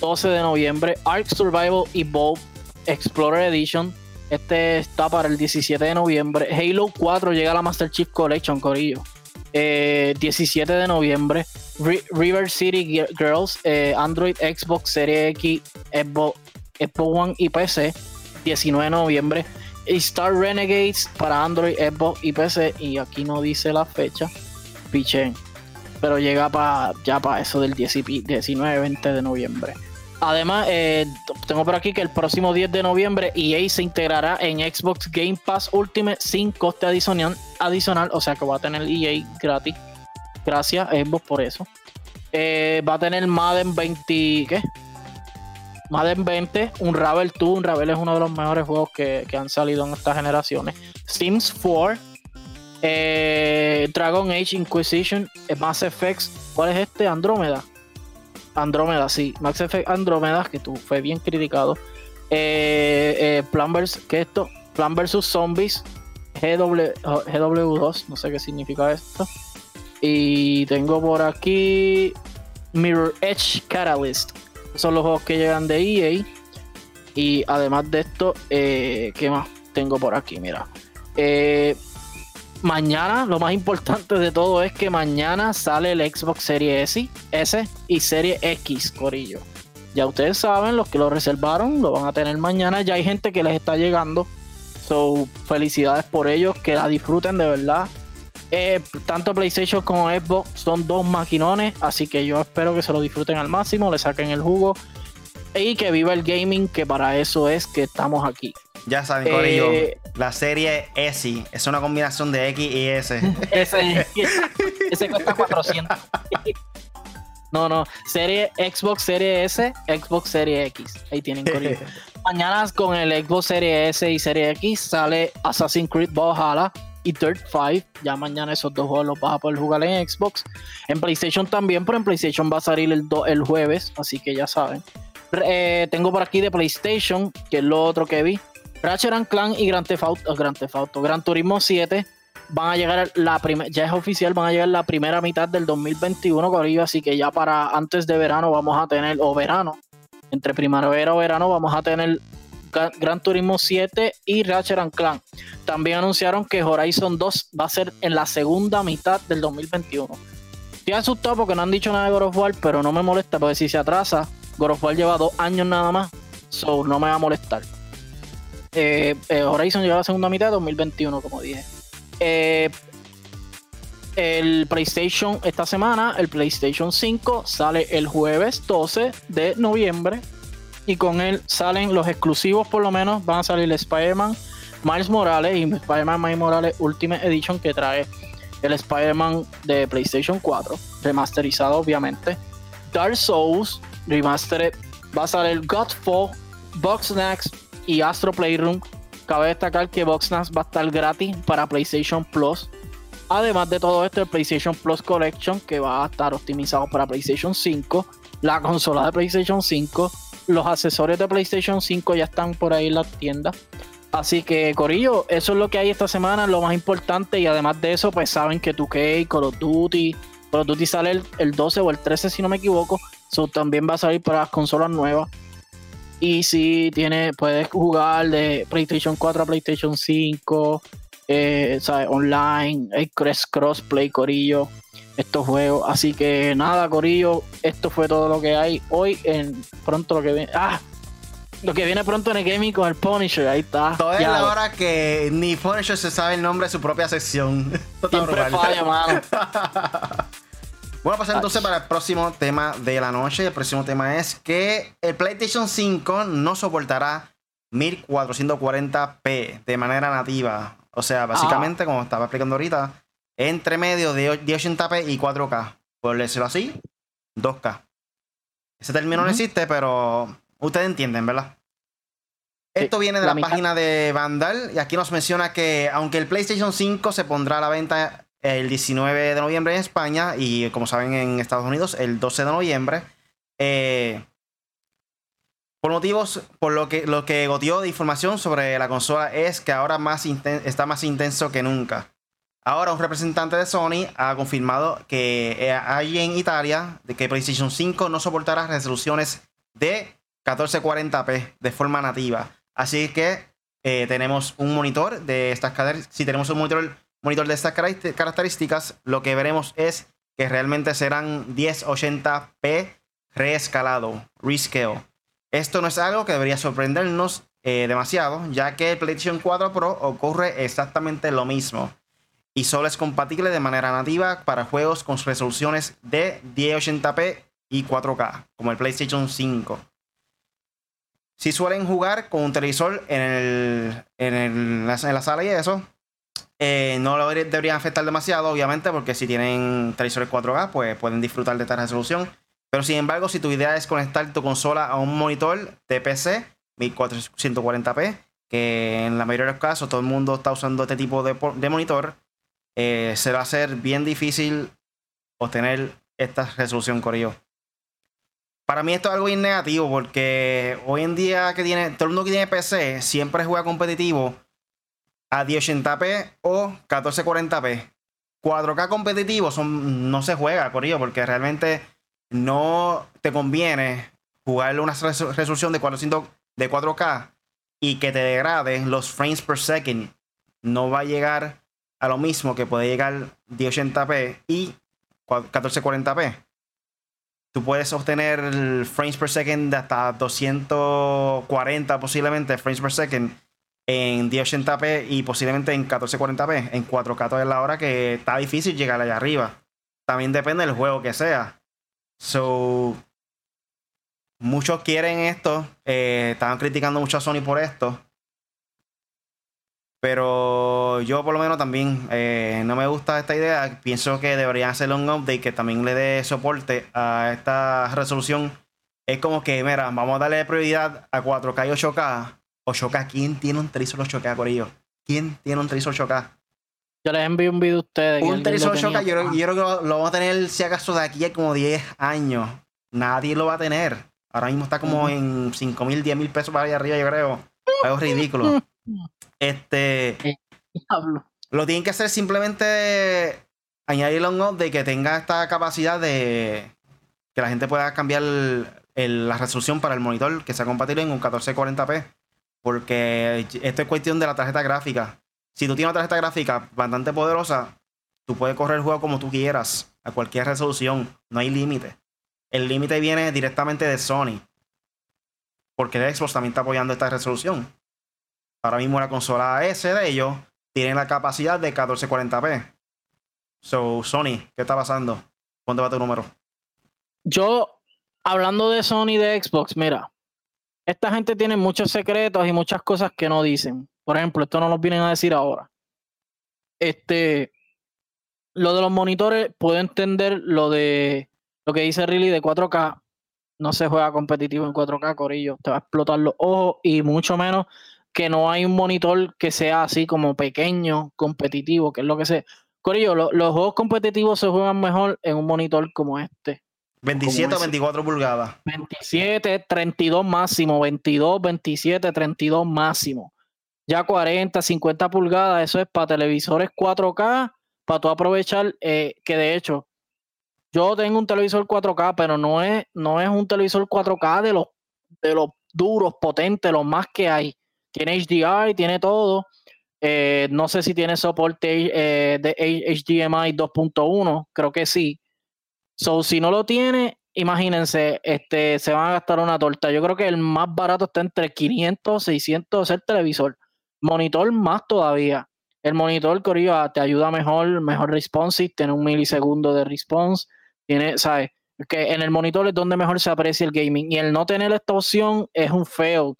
[0.00, 0.96] 12 de noviembre.
[1.04, 2.42] Ark Survival Evolved
[2.86, 3.92] Explorer Edition.
[4.30, 6.48] Este está para el 17 de noviembre.
[6.52, 9.02] Halo 4 llega a la Master Chief Collection, Corillo.
[9.52, 11.46] 17 eh, de noviembre.
[11.78, 16.38] River City Girls, eh, Android, Xbox, Series X, Xbox,
[16.98, 17.94] One y PC.
[18.44, 19.44] 19 de noviembre.
[19.86, 22.74] Star Renegades para Android, Xbox y PC.
[22.78, 24.30] Y aquí no dice la fecha.
[24.90, 25.34] Pichen.
[26.00, 29.74] Pero llega para ya para eso del 19-20 de noviembre.
[30.20, 31.06] Además, eh,
[31.46, 35.38] tengo por aquí que el próximo 10 de noviembre EA se integrará en Xbox Game
[35.44, 39.76] Pass Ultimate sin coste adicional, adicional o sea que va a tener EA gratis.
[40.44, 41.66] Gracias, Xbox, por eso.
[42.32, 44.62] Eh, va a tener Madden 20, ¿qué?
[45.90, 47.58] Madden 20, un Ravel 2.
[47.58, 50.74] Un Ravel es uno de los mejores juegos que, han salido en estas generaciones.
[51.06, 52.00] Sims 4,
[52.82, 55.28] eh, Dragon Age Inquisition,
[55.58, 56.22] Mass Effect.
[56.54, 57.06] ¿Cuál es este?
[57.06, 57.62] Andrómeda.
[58.62, 59.34] Andrómeda, sí.
[59.40, 61.76] Max Effect Andrómeda, que tú fue bien criticado.
[62.30, 64.00] Eh, eh, Plan vs.
[64.08, 64.48] ¿Qué es esto?
[64.74, 65.24] Plan vs.
[65.24, 65.84] Zombies.
[66.40, 69.26] GW, GW2, no sé qué significa esto.
[70.00, 72.12] Y tengo por aquí
[72.72, 74.36] Mirror Edge Catalyst.
[74.74, 76.24] Son los juegos que llegan de EA.
[77.14, 80.38] Y además de esto, eh, ¿qué más tengo por aquí?
[80.38, 80.68] Mira.
[82.62, 86.96] Mañana, lo más importante de todo es que mañana sale el Xbox Series
[87.30, 89.40] S, y Serie X, Corillo.
[89.94, 92.82] Ya ustedes saben, los que lo reservaron lo van a tener mañana.
[92.82, 94.26] Ya hay gente que les está llegando.
[94.86, 97.88] So, felicidades por ellos, que la disfruten de verdad.
[98.50, 103.00] Eh, tanto PlayStation como Xbox son dos maquinones, así que yo espero que se lo
[103.00, 104.74] disfruten al máximo, le saquen el jugo
[105.62, 108.52] y que viva el gaming, que para eso es que estamos aquí.
[108.86, 113.34] Ya saben, Corillo, eh, la serie S es una combinación de X y S.
[113.50, 114.06] ese,
[114.90, 115.98] ese cuesta 400.
[117.52, 120.94] no, no, serie Xbox Serie S, Xbox Serie X.
[121.10, 121.78] Ahí tienen Corillo.
[122.24, 126.72] Mañana con el Xbox Serie S y Serie X sale Assassin's Creed Valhalla
[127.04, 127.86] y Third Five.
[128.02, 130.44] Ya mañana esos dos juegos los vas a poder jugar en Xbox.
[130.88, 134.46] En PlayStation también, pero en PlayStation va a salir el, el jueves, así que ya
[134.46, 134.82] saben.
[135.44, 138.40] Eh, tengo por aquí de PlayStation, que es lo otro que vi.
[138.82, 142.06] Ratchet Clank y Grand Theft Auto, Grand Theft Auto, Gran Turismo 7
[142.50, 145.66] van a llegar la primera, ya es oficial, van a llegar la primera mitad del
[145.66, 149.78] 2021, Corillo, así que ya para antes de verano vamos a tener, o verano,
[150.30, 152.20] entre primavera o verano vamos a tener
[152.98, 155.22] Gran Turismo 7 y Ratchet Clank.
[155.64, 160.08] También anunciaron que Horizon 2 va a ser en la segunda mitad del 2021.
[160.74, 163.38] Estoy asustado porque no han dicho nada de God of War, pero no me molesta
[163.38, 166.10] porque si se atrasa, God of War lleva dos años nada más,
[166.50, 167.62] so no me va a molestar.
[168.72, 171.64] Eh, eh, Horizon lleva la segunda mitad de 2021, como dije.
[172.20, 172.68] Eh,
[174.16, 180.20] el PlayStation esta semana, el PlayStation 5 sale el jueves 12 de noviembre.
[180.86, 183.24] Y con él salen los exclusivos, por lo menos.
[183.24, 184.34] Van a salir Spider-Man,
[184.82, 188.06] Miles Morales y Spider-Man Miles Morales Ultimate Edition que trae
[188.62, 192.36] el Spider-Man de PlayStation 4, remasterizado obviamente.
[192.92, 194.74] Dark Souls Remastered.
[195.16, 196.30] Va a salir Godfall,
[196.76, 197.50] Boxnax
[197.86, 198.80] y Astro Playroom.
[199.26, 202.68] Cabe destacar que Boxnax va a estar gratis para PlayStation Plus.
[203.28, 207.54] Además de todo esto, el PlayStation Plus Collection que va a estar optimizado para PlayStation
[207.54, 208.06] 5,
[208.40, 210.10] la consola de PlayStation 5,
[210.46, 213.52] los accesorios de PlayStation 5 ya están por ahí en la tienda.
[214.12, 217.38] Así que, Corillo, eso es lo que hay esta semana, lo más importante.
[217.38, 220.16] Y además de eso, pues saben que 2K, Call of Duty,
[220.50, 222.98] Call of Duty sale el 12 o el 13, si no me equivoco.
[223.28, 225.28] So, también va a salir para las consolas nuevas.
[226.20, 230.82] Y si tiene, puedes jugar de PlayStation 4 a PlayStation 5,
[231.28, 233.10] eh, online, hay
[233.50, 234.68] crossplay, Corillo,
[235.16, 235.84] estos juegos.
[235.86, 239.18] Así que nada, Corillo, esto fue todo lo que hay hoy.
[239.24, 240.50] En pronto lo que viene.
[240.54, 240.80] ¡Ah!
[241.62, 243.96] Lo que viene pronto en el gaming con el Punisher, ahí está.
[243.98, 247.72] Todavía es la hora que ni Punisher se sabe el nombre de su propia sección.
[248.10, 249.20] Siempre falla, mano.
[251.08, 253.46] Bueno, pasar entonces para el próximo tema de la noche.
[253.46, 257.34] El próximo tema es que el PlayStation 5 no soportará
[257.72, 260.76] 1440p de manera nativa.
[260.90, 262.92] O sea, básicamente, como estaba explicando ahorita,
[263.38, 265.78] entre medio de 80p y 4K.
[266.02, 266.78] Por decirlo así,
[267.36, 267.80] 2K.
[268.78, 271.56] Ese término no existe, pero ustedes entienden, ¿verdad?
[272.74, 276.26] Esto viene de la, la página de Vandal y aquí nos menciona que aunque el
[276.26, 280.86] PlayStation 5 se pondrá a la venta el 19 de noviembre en España y como
[280.86, 283.02] saben en Estados Unidos el 12 de noviembre.
[283.58, 284.24] Eh,
[285.80, 289.72] por motivos, por lo que, lo que goteó de información sobre la consola es que
[289.72, 292.12] ahora más está más intenso que nunca.
[292.64, 298.08] Ahora un representante de Sony ha confirmado que eh, hay en Italia que PlayStation 5
[298.08, 299.42] no soportará resoluciones
[299.74, 302.50] de 1440p de forma nativa.
[302.74, 303.46] Así que
[303.82, 306.16] eh, tenemos un monitor de estas características.
[306.16, 311.54] Si tenemos un monitor, monitor de estas características, lo que veremos es que realmente serán
[311.56, 312.96] 1080p
[313.34, 315.02] reescalado, rescale.
[315.50, 319.98] Esto no es algo que debería sorprendernos eh, demasiado, ya que el PlayStation 4 Pro
[320.00, 321.92] ocurre exactamente lo mismo
[322.58, 327.36] y solo es compatible de manera nativa para juegos con resoluciones de 1080p
[327.68, 329.78] y 4K, como el PlayStation 5.
[331.36, 335.82] Si suelen jugar con un televisor en, el, en, la, sala y eso,
[336.58, 341.56] eh, no lo deberían afectar demasiado, obviamente, porque si tienen televisores 4K, pues pueden disfrutar
[341.56, 342.28] de esta resolución.
[342.70, 346.44] Pero sin embargo, si tu idea es conectar tu consola a un monitor de PC
[346.78, 348.18] 1440p,
[348.48, 351.36] que en la mayoría de los casos todo el mundo está usando este tipo de,
[351.56, 352.14] de monitor,
[352.76, 354.70] eh, se va a hacer bien difícil
[355.38, 357.34] obtener esta resolución Corillo.
[358.66, 362.10] Para mí esto es algo bien negativo porque hoy en día que tiene todo el
[362.10, 364.34] mundo que tiene PC siempre juega competitivo
[365.30, 367.90] a 1080p o 1440p.
[368.42, 371.82] 4K competitivo son, no se juega, Corillo, porque realmente
[372.30, 374.10] no te conviene
[374.44, 376.24] jugarle una resolución de 400
[376.56, 377.30] de 4K
[377.80, 380.10] y que te degrade los frames per second.
[380.62, 381.62] No va a llegar
[382.00, 384.74] a lo mismo que puede llegar 1080p y
[385.26, 386.44] 1440p.
[387.52, 393.32] Tú puedes obtener frames per second de hasta 240 posiblemente frames per second
[393.88, 396.68] en 1080p y posiblemente en 1440p.
[396.72, 399.62] En 4K es la hora que está difícil llegar allá arriba.
[400.06, 401.60] También depende del juego que sea.
[402.20, 402.94] So,
[404.38, 405.66] muchos quieren esto.
[405.86, 407.98] Eh, estaban criticando mucho a Sony por esto.
[410.00, 413.80] Pero yo por lo menos también eh, no me gusta esta idea.
[413.82, 418.52] Pienso que deberían hacer un update que también le dé soporte a esta resolución.
[419.06, 422.37] Es como que, mira, vamos a darle prioridad a 4K y 8K.
[422.68, 424.70] 8K, ¿quién tiene un televisor 8K, Corillo?
[425.04, 426.30] ¿Quién tiene un televisor 8K?
[427.04, 428.22] Yo les envío un video a ustedes.
[428.22, 431.32] Un televisor 8K, yo, creo que lo, vamos a tener, si acaso, de aquí a
[431.32, 432.50] como 10 años.
[432.90, 433.96] Nadie lo va a tener.
[434.30, 437.40] Ahora mismo está como en 5 mil, 10 mil pesos para allá arriba, yo creo.
[437.82, 438.62] Algo ridículo.
[439.40, 440.16] Este.
[441.50, 443.38] Lo tienen que hacer simplemente
[443.86, 446.72] añadirle un de que tenga esta capacidad de
[447.34, 451.20] que la gente pueda cambiar la resolución para el monitor que sea compatible en un
[451.20, 452.04] 1440p.
[452.68, 455.22] Porque esto es cuestión de la tarjeta gráfica.
[455.54, 457.80] Si tú tienes una tarjeta gráfica bastante poderosa,
[458.26, 461.08] tú puedes correr el juego como tú quieras, a cualquier resolución.
[461.30, 461.96] No hay límite.
[462.50, 464.42] El límite viene directamente de Sony.
[465.76, 467.74] Porque Xbox también está apoyando esta resolución.
[468.62, 470.36] Ahora mismo la consola S de ellos
[470.74, 472.70] tiene la capacidad de 1440p.
[473.62, 475.22] So, Sony, ¿qué está pasando?
[475.64, 476.22] ¿Cuándo va tu número?
[477.24, 477.80] Yo,
[478.24, 480.12] hablando de Sony de Xbox, mira,
[480.88, 483.90] esta gente tiene muchos secretos y muchas cosas que no dicen.
[484.04, 485.70] Por ejemplo, esto no nos vienen a decir ahora.
[486.80, 487.52] Este,
[488.54, 491.28] lo de los monitores, puedo entender lo de
[491.66, 493.02] lo que dice Riley de 4K.
[493.58, 495.58] No se juega competitivo en 4K, Corillo.
[495.62, 497.66] Te va a explotar los ojos y mucho menos
[498.14, 502.24] que no hay un monitor que sea así como pequeño, competitivo, que es lo que
[502.24, 502.46] sé.
[502.80, 506.62] Corillo, los juegos competitivos se juegan mejor en un monitor como este.
[507.02, 508.56] 27 o 24 pulgadas.
[508.64, 513.32] 27, 32 máximo, 22, 27, 32 máximo.
[513.86, 517.52] Ya 40, 50 pulgadas, eso es para televisores 4K,
[517.84, 519.86] para tú aprovechar, eh, que de hecho,
[520.72, 524.66] yo tengo un televisor 4K, pero no es, no es un televisor 4K de los,
[525.22, 527.54] de los duros, potentes, los más que hay.
[527.90, 529.46] Tiene HDR, tiene todo.
[530.00, 535.18] Eh, no sé si tiene soporte eh, de HDMI 2.1, creo que sí.
[536.00, 539.90] So, si no lo tiene, imagínense, este, se van a gastar una torta.
[539.90, 543.58] Yo creo que el más barato está entre 500, 600 el televisor.
[544.00, 545.48] Monitor más todavía.
[545.82, 550.46] El monitor, Corillo, te ayuda mejor, mejor responsive, tiene un milisegundo de response.
[550.86, 551.50] Tiene, ¿sabes?
[551.88, 554.12] Que en el monitor es donde mejor se aprecia el gaming.
[554.12, 556.34] Y el no tener esta opción es un fail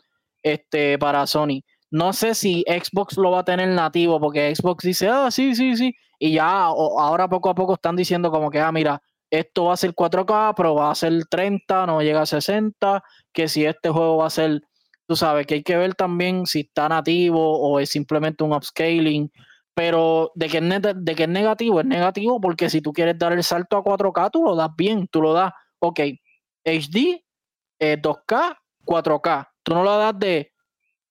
[0.44, 1.62] este, para Sony.
[1.90, 5.76] No sé si Xbox lo va a tener nativo, porque Xbox dice, ah, sí, sí,
[5.76, 5.94] sí.
[6.20, 9.76] Y ya ahora poco a poco están diciendo como que, ah, mira, esto va a
[9.76, 14.18] ser 4K, pero va a ser 30, no llega a 60, que si este juego
[14.18, 14.62] va a ser,
[15.06, 19.30] tú sabes, que hay que ver también si está nativo o es simplemente un upscaling.
[19.74, 23.32] Pero de que, es de que es negativo, es negativo porque si tú quieres dar
[23.32, 26.00] el salto a 4K, tú lo das bien, tú lo das, ok,
[26.64, 27.22] HD,
[27.78, 30.50] 2K, 4K Tú no lo das de,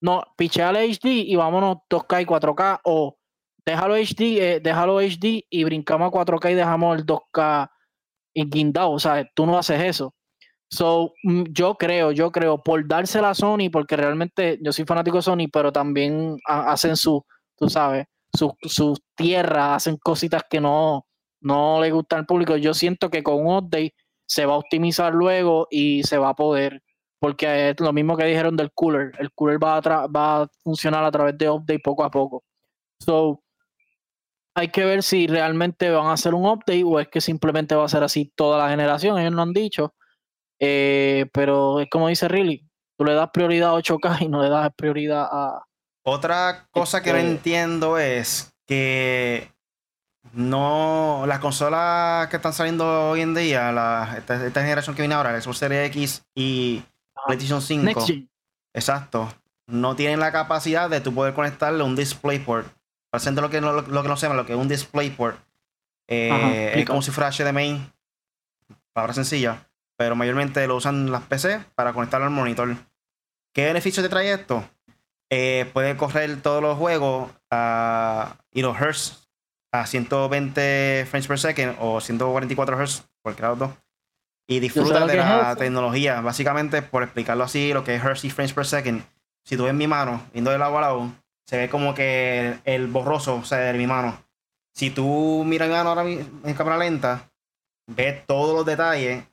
[0.01, 3.19] no, pichea al HD y vámonos 2K y 4K o
[3.63, 7.69] déjalo HD, eh, déjalo HD y brincamos a 4K y dejamos el 2K
[8.45, 8.91] guindado.
[8.91, 10.13] O sea, tú no haces eso.
[10.69, 15.17] So, mm, yo creo, yo creo, por dársela a Sony, porque realmente yo soy fanático
[15.17, 21.05] de Sony, pero también hacen su, tú sabes, sus su tierras, hacen cositas que no,
[21.41, 22.57] no le gustan al público.
[22.57, 23.95] Yo siento que con un update
[24.27, 26.83] se va a optimizar luego y se va a poder,
[27.19, 29.13] porque es lo mismo que dijeron del cooler.
[29.19, 32.43] El cooler va a, va a funcionar a través de update poco a poco.
[32.99, 33.41] So,
[34.57, 37.85] hay que ver si realmente van a hacer un update o es que simplemente va
[37.85, 39.19] a ser así toda la generación.
[39.19, 39.93] Ellos no han dicho.
[40.59, 42.67] Eh, pero es como dice Riley,
[42.97, 45.63] tú le das prioridad a 8K y no le das prioridad a...
[46.01, 49.51] Otra cosa que no este entiendo es que
[50.33, 55.33] no las consolas que están saliendo hoy en día, la, esta, generación que viene ahora,
[55.33, 56.83] la Xbox Series X y
[57.15, 58.05] ah, PlayStation 5,
[58.73, 59.31] exacto,
[59.67, 62.76] no tienen la capacidad de tú poder conectarle un DisplayPort.
[63.09, 65.39] Para lo que, lo, lo que no se llama, lo que es un DisplayPort.
[66.07, 67.91] Eh, es como si fuera HDMI,
[68.93, 69.67] palabra sencilla
[69.97, 72.75] pero mayormente lo usan las PC para conectarlo al monitor.
[73.53, 74.63] ¿Qué beneficio te trae esto?
[75.29, 79.27] Eh, puede correr todos los juegos a y los Hz
[79.73, 83.77] a 120 frames per second o 144 Hz, cualquiera de los dos.
[84.47, 86.21] Y disfruta de la tecnología.
[86.21, 89.03] Básicamente, por explicarlo así, lo que es Hz y frames per second.
[89.43, 91.11] Si tú ves mi mano, viendo de lado a lado,
[91.47, 94.21] se ve como que el, borroso, o sea, de mi mano.
[94.73, 97.31] Si tú miras mi mano ahora en cámara lenta,
[97.87, 99.23] ves todos los detalles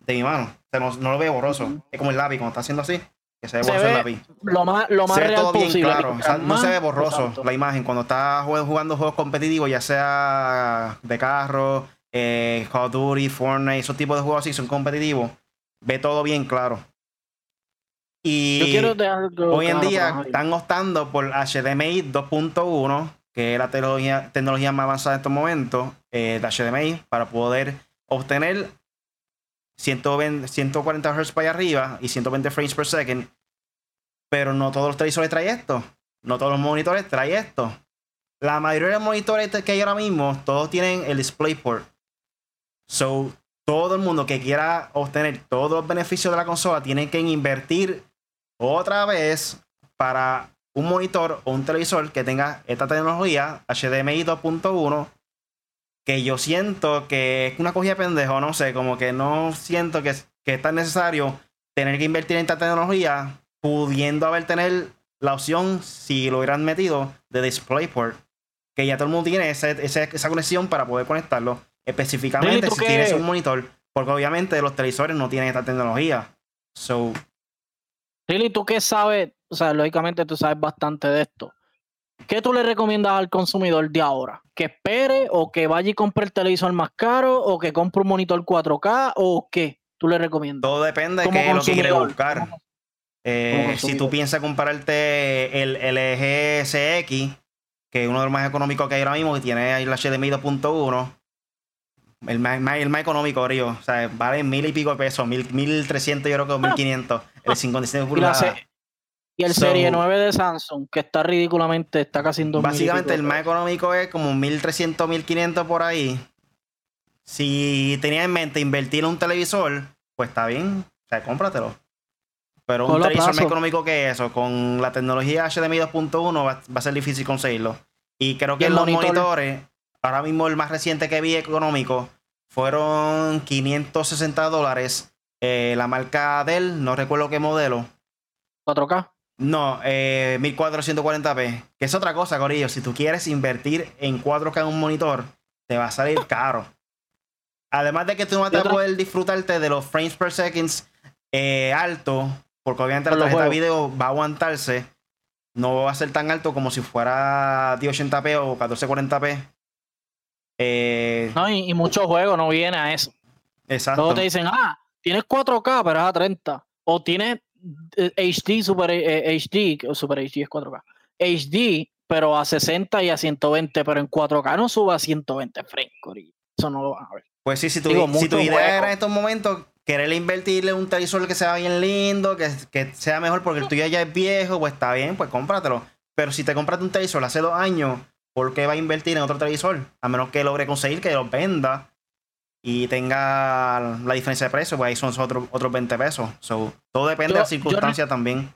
[0.00, 0.44] de mi mano.
[0.44, 1.86] O sea, no, lo veo borroso.
[1.92, 3.00] Es como el lápiz, cuando está haciendo así,
[3.40, 4.22] que se ve borroso el lápiz.
[4.42, 6.18] Lo más, lo más se ve todo bien claro.
[6.42, 7.84] no se ve borroso la imagen.
[7.84, 13.96] Cuando estás jugando juegos competitivos, ya sea de carro, eh, Call of Duty, Fortnite, esos
[13.96, 15.30] tipos de juegos así son competitivos,
[15.80, 16.80] ve todo bien claro.
[18.22, 18.78] Y
[19.38, 25.16] hoy en día están optando por HDMI 2.1, que es la tecnología, tecnología más avanzada
[25.16, 27.74] en estos momentos eh, de HDMI, para poder
[28.06, 28.70] obtener
[29.76, 33.28] 120, 140 Hz para allá arriba y 120 frames per second.
[34.30, 35.82] Pero no todos los televisores traen esto.
[36.22, 37.76] No todos los monitores traen esto.
[38.40, 41.84] La mayoría de los monitores que hay ahora mismo, todos tienen el DisplayPort.
[42.86, 43.32] So,
[43.64, 48.04] todo el mundo que quiera obtener todos los beneficios de la consola tiene que invertir
[48.58, 49.58] otra vez
[49.96, 55.08] para un monitor o un televisor que tenga esta tecnología HDMI 2.1
[56.04, 60.14] que yo siento que es una cogida pendejo, no sé, como que no siento que,
[60.44, 61.38] que es tan necesario
[61.74, 64.88] tener que invertir en esta tecnología, pudiendo haber tener
[65.20, 68.16] la opción, si lo hubieran metido, de DisplayPort,
[68.74, 73.22] que ya todo el mundo tiene esa conexión para poder conectarlo, específicamente si tienes un
[73.22, 76.34] monitor, porque obviamente los televisores no tienen esta tecnología.
[76.74, 77.12] So.
[78.28, 79.32] Really, ¿tú qué sabes?
[79.48, 81.52] O sea, lógicamente tú sabes bastante de esto.
[82.26, 84.42] ¿Qué tú le recomiendas al consumidor de ahora?
[84.54, 88.08] ¿Que espere o que vaya y compre el televisor más caro o que compre un
[88.08, 89.80] monitor 4K o qué?
[89.98, 90.62] ¿Tú le recomiendas?
[90.62, 92.48] Todo depende de qué es lo que quiere buscar.
[93.24, 97.36] Eh, si tú piensas comprarte el LG CX,
[97.90, 99.96] que es uno de los más económicos que hay ahora mismo, que tiene ahí la
[99.96, 101.12] HDMI 2.1,
[102.26, 103.68] el más, el más económico, Río.
[103.68, 106.74] O sea, vale mil y pico de pesos, mil, mil trescientos, yo creo que mil
[106.74, 107.22] quinientos.
[107.44, 108.54] El 55 pulgadas.
[109.36, 113.40] Y el Serie 9 de Samsung, que está ridículamente, está casi en Básicamente, el más
[113.40, 116.20] económico es como 1300, 1500 por ahí.
[117.24, 119.84] Si tenías en mente invertir en un televisor,
[120.16, 121.74] pues está bien, o sea, cómpratelo.
[122.66, 126.94] Pero un televisor más económico que eso, con la tecnología HDMI 2.1, va, a ser
[126.94, 127.76] difícil conseguirlo.
[128.18, 129.62] Y creo que los monitores,
[130.02, 132.08] ahora mismo el más reciente que vi económico,
[132.48, 135.14] fueron 560 dólares.
[135.40, 137.86] Eh, la marca Dell, no recuerdo qué modelo.
[138.66, 139.10] 4K.
[139.38, 141.64] No, eh, 1440p.
[141.78, 142.68] Que es otra cosa, Corillo.
[142.68, 145.24] Si tú quieres invertir en 4K en un monitor,
[145.66, 146.66] te va a salir caro.
[147.70, 150.86] Además de que tú no vas a poder disfrutarte de los frames per seconds
[151.32, 152.28] eh, alto,
[152.62, 154.84] porque obviamente la tarjeta de video va a aguantarse.
[155.54, 159.42] No va a ser tan alto como si fuera 1080p o 1440p.
[160.64, 163.12] Eh, no, y, muchos juegos no vienen a eso.
[163.68, 164.02] Exacto.
[164.02, 166.64] Todos te dicen, ah, tienes 4K, pero es a 30.
[166.84, 167.40] O tienes
[168.16, 170.82] HD, Super HD, eh, Super HD es 4K.
[171.18, 175.92] HD, pero a 60 y a 120, pero en 4K no suba a 120 frames,
[176.56, 177.24] Eso no lo van a ver.
[177.42, 181.26] Pues sí, si tu, si tu idea era en estos momentos querer invertirle un televisor
[181.26, 184.74] que sea bien lindo, que, que sea mejor porque el tuyo ya es viejo, pues
[184.74, 185.82] está bien, pues cómpratelo.
[186.14, 187.98] Pero si te compraste un televisor hace dos años,
[188.34, 189.80] ¿por qué va a invertir en otro televisor?
[190.00, 191.92] A menos que logre conseguir que lo venda
[192.62, 196.30] y tenga la diferencia de precio, pues ahí son otros otros 20 pesos.
[196.40, 198.52] todo depende de la circunstancia también.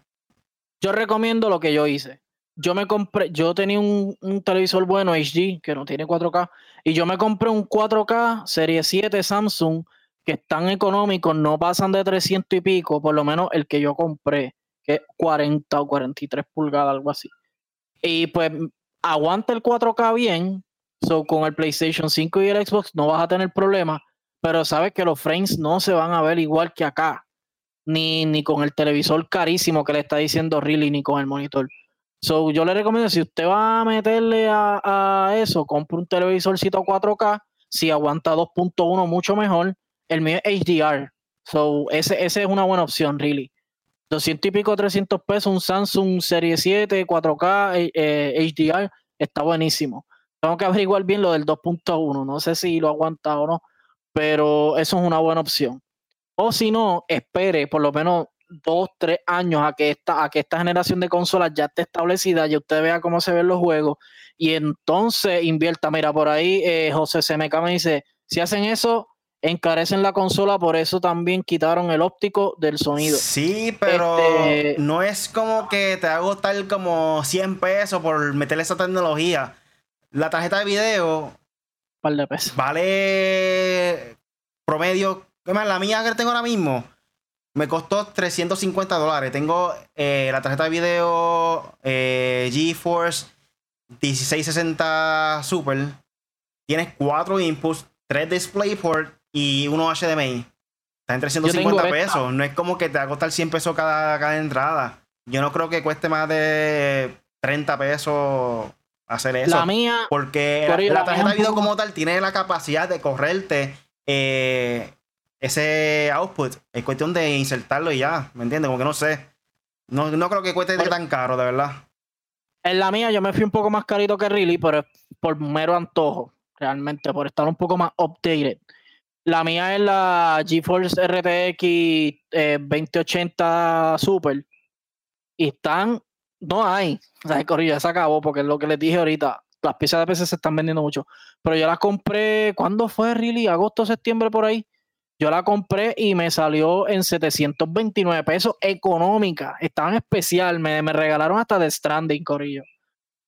[0.80, 2.20] Yo recomiendo lo que yo hice.
[2.54, 6.48] yo me compré, yo tenía un, un, televisor bueno HD que no tiene 4K
[6.84, 9.84] y yo me compré un 4K Serie 7 Samsung
[10.24, 13.94] que están económicos, no pasan de 300 y pico, por lo menos el que yo
[13.94, 17.30] compré, que es 40 o 43 pulgadas, algo así.
[18.02, 18.50] Y pues
[19.12, 20.64] aguanta el 4K bien,
[21.02, 24.02] so con el PlayStation 5 y el Xbox no vas a tener problema,
[24.40, 27.26] pero sabes que los frames no se van a ver igual que acá,
[27.86, 31.68] ni, ni con el televisor carísimo que le está diciendo Really, ni con el monitor.
[32.20, 34.80] So, yo le recomiendo, si usted va a meterle a,
[35.28, 39.74] a eso, compre un televisorcito 4K, si aguanta 2.1 mucho mejor,
[40.08, 41.10] el mío es HDR.
[41.44, 43.52] So, ese, ese es una buena opción, really.
[44.10, 50.06] 200 y pico, 300 pesos, un Samsung Serie 7, 4K, eh, HDR, está buenísimo.
[50.40, 53.62] Tengo que averiguar bien lo del 2.1, no sé si lo aguanta o no,
[54.12, 55.80] pero eso es una buena opción.
[56.36, 60.40] O si no, espere por lo menos dos, tres años a que esta, a que
[60.40, 63.96] esta generación de consolas ya esté establecida, y usted vea cómo se ven los juegos,
[64.36, 65.90] y entonces invierta.
[65.90, 69.08] Mira, por ahí eh, José CMK me dice, si hacen eso,
[69.42, 73.16] encarecen la consola, por eso también quitaron el óptico del sonido.
[73.16, 78.62] Sí, pero este, no es como que te hago tal como 100 pesos por meterle
[78.62, 79.54] esa tecnología.
[80.10, 81.32] La tarjeta de video
[82.00, 82.54] par de pesos.
[82.56, 84.16] vale
[84.64, 86.84] promedio, la mía que tengo ahora mismo
[87.54, 89.32] me costó 350 dólares.
[89.32, 93.26] Tengo eh, la tarjeta de video eh, GeForce
[93.88, 95.78] 1660 Super.
[96.66, 100.46] Tienes 4 inputs, 3 DisplayPort y uno HDMI.
[101.02, 102.32] Está en 350 pesos.
[102.32, 105.00] No es como que te va a costar 100 pesos cada, cada entrada.
[105.26, 108.72] Yo no creo que cueste más de 30 pesos
[109.06, 109.54] hacer eso.
[109.54, 110.06] La mía.
[110.08, 113.76] Porque la, tarjeta de video como tal tiene la capacidad de correrte
[114.06, 114.94] eh,
[115.38, 116.56] ese output.
[116.72, 118.30] Es cuestión de insertarlo y ya.
[118.32, 118.68] ¿Me entiendes?
[118.68, 119.20] Como que no sé.
[119.88, 121.72] No, no creo que cueste tan caro, de verdad.
[122.62, 124.86] En la mía yo me fui un poco más carito que Really, pero
[125.20, 126.32] por mero antojo.
[126.58, 128.56] Realmente, por estar un poco más updated.
[129.26, 134.46] La mía es la GeForce RTX 2080 Super.
[135.36, 136.00] Y están.
[136.38, 137.00] No hay.
[137.24, 139.42] O sea, ya se acabó porque es lo que les dije ahorita.
[139.62, 141.08] Las piezas de PC se están vendiendo mucho.
[141.42, 142.52] Pero yo las compré.
[142.54, 143.48] ¿Cuándo fue, Really?
[143.48, 144.64] ¿Agosto, septiembre por ahí?
[145.18, 149.56] Yo la compré y me salió en 729 pesos económica.
[149.60, 150.60] Estaban especial.
[150.60, 152.62] Me, me regalaron hasta de Stranding, Corillo.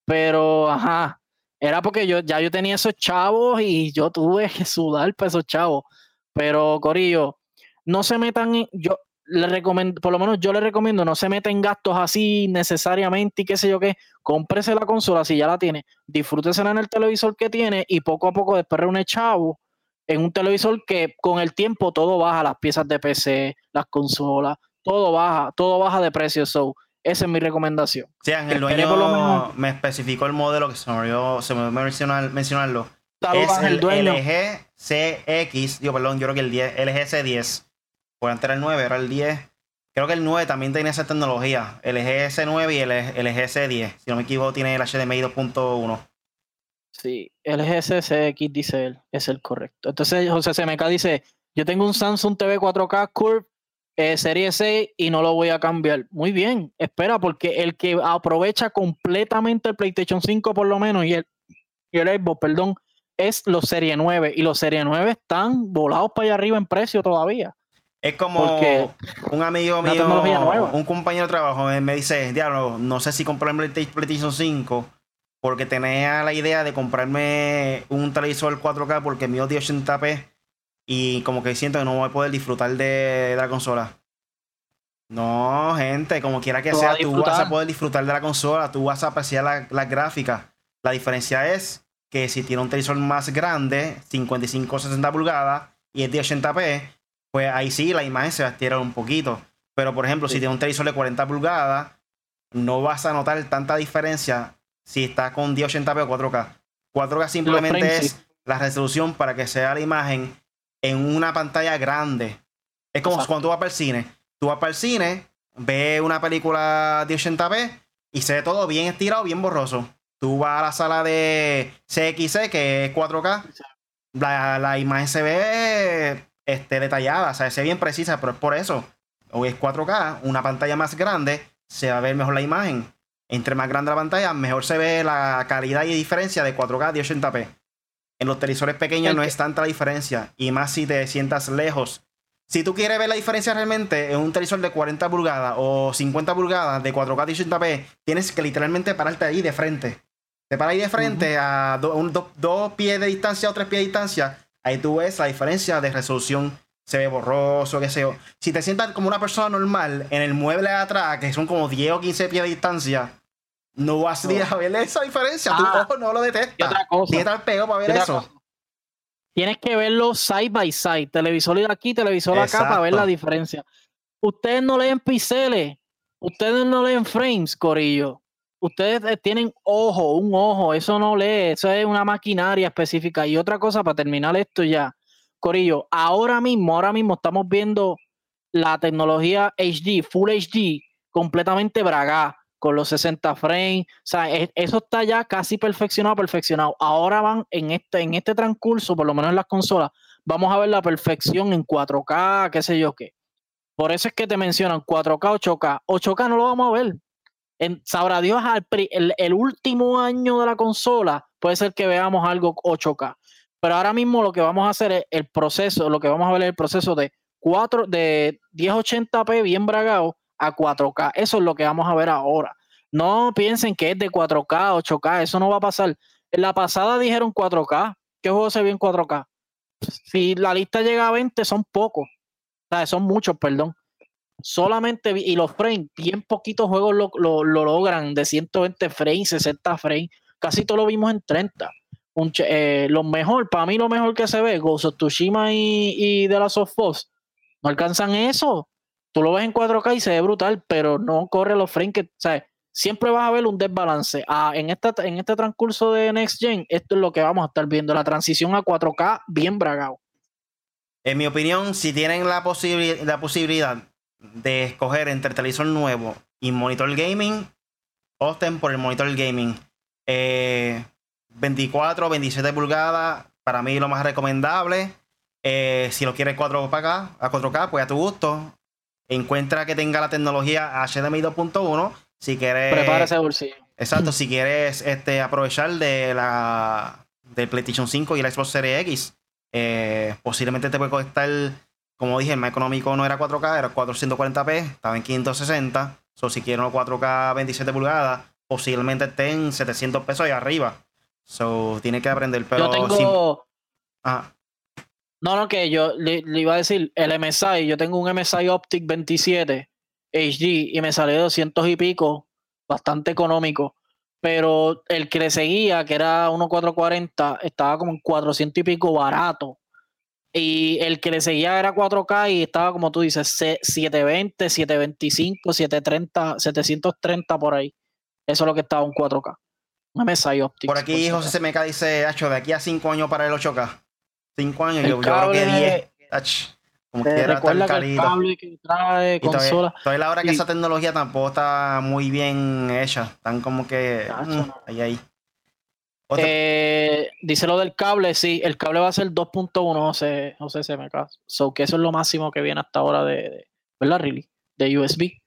[0.05, 1.21] Pero, ajá
[1.61, 5.47] era porque yo ya yo tenía esos chavos y yo tuve que sudar para esos
[5.47, 5.85] chavos.
[6.33, 7.39] Pero, Corillo,
[7.85, 8.97] no se metan yo
[9.31, 13.43] le recomiendo, por lo menos yo le recomiendo, no se metan en gastos así necesariamente
[13.43, 13.97] y qué sé yo qué.
[14.23, 18.29] Cómprese la consola si ya la tiene, disfrútesela en el televisor que tiene y poco
[18.29, 19.61] a poco después reúne chavo
[20.07, 24.57] en un televisor que con el tiempo todo baja, las piezas de PC, las consolas,
[24.83, 26.47] todo baja, todo baja de precio.
[26.47, 26.75] So,
[27.11, 28.07] esa es mi recomendación.
[28.23, 32.89] Sí, Ángel dueño me especificó el modelo que se me olvidó, se me mencionar, mencionarlo.
[33.33, 37.65] es el, LG CX, yo perdón, yo creo que el 10, LG C10.
[38.21, 39.41] Por antes era el 9, era el 10.
[39.95, 41.81] Creo que el 9 también tenía esa tecnología.
[41.83, 43.95] El LG C9 y el LG C10.
[43.99, 45.99] Si no me equivoco, tiene el HDMI 2.1.
[46.93, 49.89] Sí, LG CX dice él, es el correcto.
[49.89, 51.23] Entonces José CMK dice,
[51.55, 53.47] yo tengo un Samsung TV 4K Curve
[53.99, 56.07] eh, Serie 6 y no lo voy a cambiar.
[56.13, 61.15] Muy bien, espera, porque el que aprovecha completamente el PlayStation 5 por lo menos y
[61.15, 61.27] el,
[61.91, 62.75] y el Xbox, perdón,
[63.17, 67.03] es los Serie 9 y los Serie 9 están volados para allá arriba en precio
[67.03, 67.57] todavía.
[68.01, 68.61] Es como
[69.33, 73.73] un amigo mío, un compañero de trabajo me, dice, diablo, no sé si comprarme el
[73.73, 74.87] PlayStation 5
[75.41, 80.38] porque tenía la idea de comprarme un televisor 4K porque mío de 80p
[80.91, 83.99] y como que siento que no voy a poder disfrutar de, la consola.
[85.11, 88.85] No, gente, como quiera que sea, tú vas a poder disfrutar de la consola, tú
[88.85, 90.47] vas a apreciar las la gráficas.
[90.83, 96.05] La diferencia es que si tiene un televisor más grande, 55 o 60 pulgadas, y
[96.05, 96.91] es de 80p,
[97.33, 99.43] pues ahí sí la imagen se va a estirar un poquito.
[99.75, 101.93] Pero por ejemplo, si tiene un televisor de 40 pulgadas,
[102.55, 104.55] no vas a notar tanta diferencia
[104.87, 106.47] si está con 1080p o 4K.
[106.95, 110.35] 4K simplemente es la resolución para que sea la imagen
[110.83, 112.41] en una pantalla grande.
[112.93, 114.07] Es como cuando tú vas para el cine.
[114.39, 115.27] Tú vas para el cine,
[115.57, 117.71] ves una película de 80p
[118.13, 119.89] y se ve todo bien estirado, bien borroso.
[120.19, 123.45] Tú vas a la sala de CXC, que es 4K,
[124.13, 128.55] la, imagen se ve este, detallada, o sea, se ve bien precisa, pero es por
[128.55, 128.85] eso.
[129.31, 132.93] Hoy es 4K, una pantalla más grande, se va a ver mejor la imagen.
[133.29, 137.01] Entre más grande la pantalla, mejor se ve la calidad y diferencia de 4K de
[137.03, 137.58] 80p.
[138.19, 140.33] En los televisores pequeños no es tanta la diferencia.
[140.37, 142.03] Y más si te sientas lejos
[142.51, 146.35] si tú quieres ver la diferencia realmente en un televisor de 40 pulgadas o 50
[146.35, 149.99] pulgadas de 4K 80p, tienes que literalmente pararte ahí de frente.
[150.49, 154.39] Te paras ahí de frente a dos pies de distancia o tres pies de distancia.
[154.65, 156.59] Ahí tú ves la diferencia de resolución.
[156.87, 158.17] Se ve borroso, qué sé yo.
[158.41, 161.69] Si te sientas como una persona normal en el mueble de atrás, que son como
[161.69, 163.13] 10 o 15 pies de distancia,
[163.79, 165.57] no vas a ver esa diferencia.
[165.57, 165.83] tu ah.
[165.87, 166.69] ojo no lo detecta.
[166.69, 168.29] Tienes que estar pegado para ver eso.
[169.35, 171.07] Tienes que verlo side by side.
[171.07, 173.65] Televisor aquí, televisor acá para ver la diferencia.
[174.21, 175.79] Ustedes no leen píxeles.
[176.21, 178.21] Ustedes no leen frames, Corillo.
[178.61, 180.75] Ustedes eh, tienen ojo, un ojo.
[180.75, 181.53] Eso no lee.
[181.53, 183.29] Eso es una maquinaria específica.
[183.29, 184.93] Y otra cosa para terminar esto ya.
[185.39, 187.97] Corillo, ahora mismo, ahora mismo estamos viendo
[188.51, 193.87] la tecnología HD, Full HD, completamente bragada con los 60 frames.
[193.89, 196.77] O sea, eso está ya casi perfeccionado, perfeccionado.
[196.79, 199.91] Ahora van en este, en este transcurso, por lo menos en las consolas,
[200.25, 203.13] vamos a ver la perfección en 4K, qué sé yo qué.
[203.77, 205.81] Por eso es que te mencionan 4K, 8K.
[205.87, 206.97] 8K no lo vamos a ver.
[207.85, 208.43] Sabrá Dios,
[208.91, 213.17] el, el último año de la consola puede ser que veamos algo 8K.
[213.61, 216.33] Pero ahora mismo lo que vamos a hacer es el proceso, lo que vamos a
[216.33, 221.13] ver es el proceso de 4, de 1080p bien bragado a 4K.
[221.15, 222.55] Eso es lo que vamos a ver ahora.
[222.91, 225.97] No piensen que es de 4K, 8K, eso no va a pasar.
[226.31, 227.95] En la pasada dijeron 4K.
[228.23, 229.27] ¿Qué juego se vio en 4K?
[229.81, 232.09] Si la lista llega a 20, son pocos.
[232.71, 233.75] O son muchos, perdón.
[234.41, 240.09] Solamente, y los frames, bien poquitos juegos lo, logran de 120 frames, 60 frames.
[240.39, 241.71] Casi todo lo vimos en 30.
[242.39, 246.29] Eh, lo mejor, para mí lo mejor que se ve, Ghost of Tsushima y, y
[246.29, 246.73] The Last of
[247.63, 248.69] no alcanzan eso
[249.13, 252.11] tú lo ves en 4K y se ve brutal, pero no corre los frames que,
[252.17, 254.25] sea, siempre vas a ver un desbalance.
[254.29, 257.49] Ah, en, esta, en este transcurso de Next Gen, esto es lo que vamos a
[257.49, 260.01] estar viendo, la transición a 4K bien bragado.
[261.05, 262.45] En mi opinión, si tienen la,
[263.05, 263.79] la posibilidad
[264.19, 267.49] de escoger entre televisor nuevo y monitor gaming,
[268.19, 269.59] opten por el monitor gaming.
[270.07, 274.93] 24 o 27 pulgadas, para mí lo más recomendable.
[275.43, 278.58] Eh, si lo quieres 4 k a 4K, pues a tu gusto
[279.09, 281.93] encuentra que tenga la tecnología HDMI 2.1.
[282.19, 282.73] Si quieres.
[282.73, 283.55] Prepara ese bolsillo.
[283.77, 289.15] Exacto, si quieres este, aprovechar de la del PlayStation 5 y la Xbox Series X,
[289.53, 291.29] eh, posiblemente te puede costar,
[291.97, 295.97] como dije, el más económico no era 4K, era 440p, estaba en 560.
[296.21, 300.75] O si quieres 4K 27 pulgadas, posiblemente esté en 700 pesos y arriba.
[301.23, 302.67] So, tiene que aprender, pero.
[302.67, 303.47] Yo tengo.
[305.21, 308.87] No, no, que yo le, iba a decir, el MSI, yo tengo un MSI Optic
[308.87, 309.69] 27
[310.13, 312.29] HD y me salió 200 y pico,
[312.69, 313.75] bastante económico.
[314.21, 319.59] Pero el que le seguía, que era 1440, estaba como en 400 y pico barato.
[320.33, 326.39] Y el que le seguía era 4K y estaba, como tú dices, 720, 725, 730,
[326.39, 327.75] 730 por ahí.
[328.27, 329.37] Eso es lo que estaba un 4K.
[329.95, 330.69] Un MSI Optic.
[330.69, 333.88] Por aquí José CMK dice, Hacho, de aquí a 5 años para el 8K.
[334.39, 336.59] Cinco años, yo, creo que 10.
[336.91, 338.03] Como quiera, tan carito.
[338.03, 339.75] El cable que trae, consola.
[339.83, 343.11] Todavía, la hora que esa tecnología tampoco está muy bien hecha.
[343.15, 344.07] Están como que.
[344.25, 345.01] Mm, ahí, ahí.
[346.17, 351.09] Eh, dice lo del cable, sí, el cable va a ser 2.1, José, José CMK.
[351.27, 354.31] So que eso es lo máximo que viene hasta ahora de, ¿verdad, Really?
[354.57, 355.21] De USB.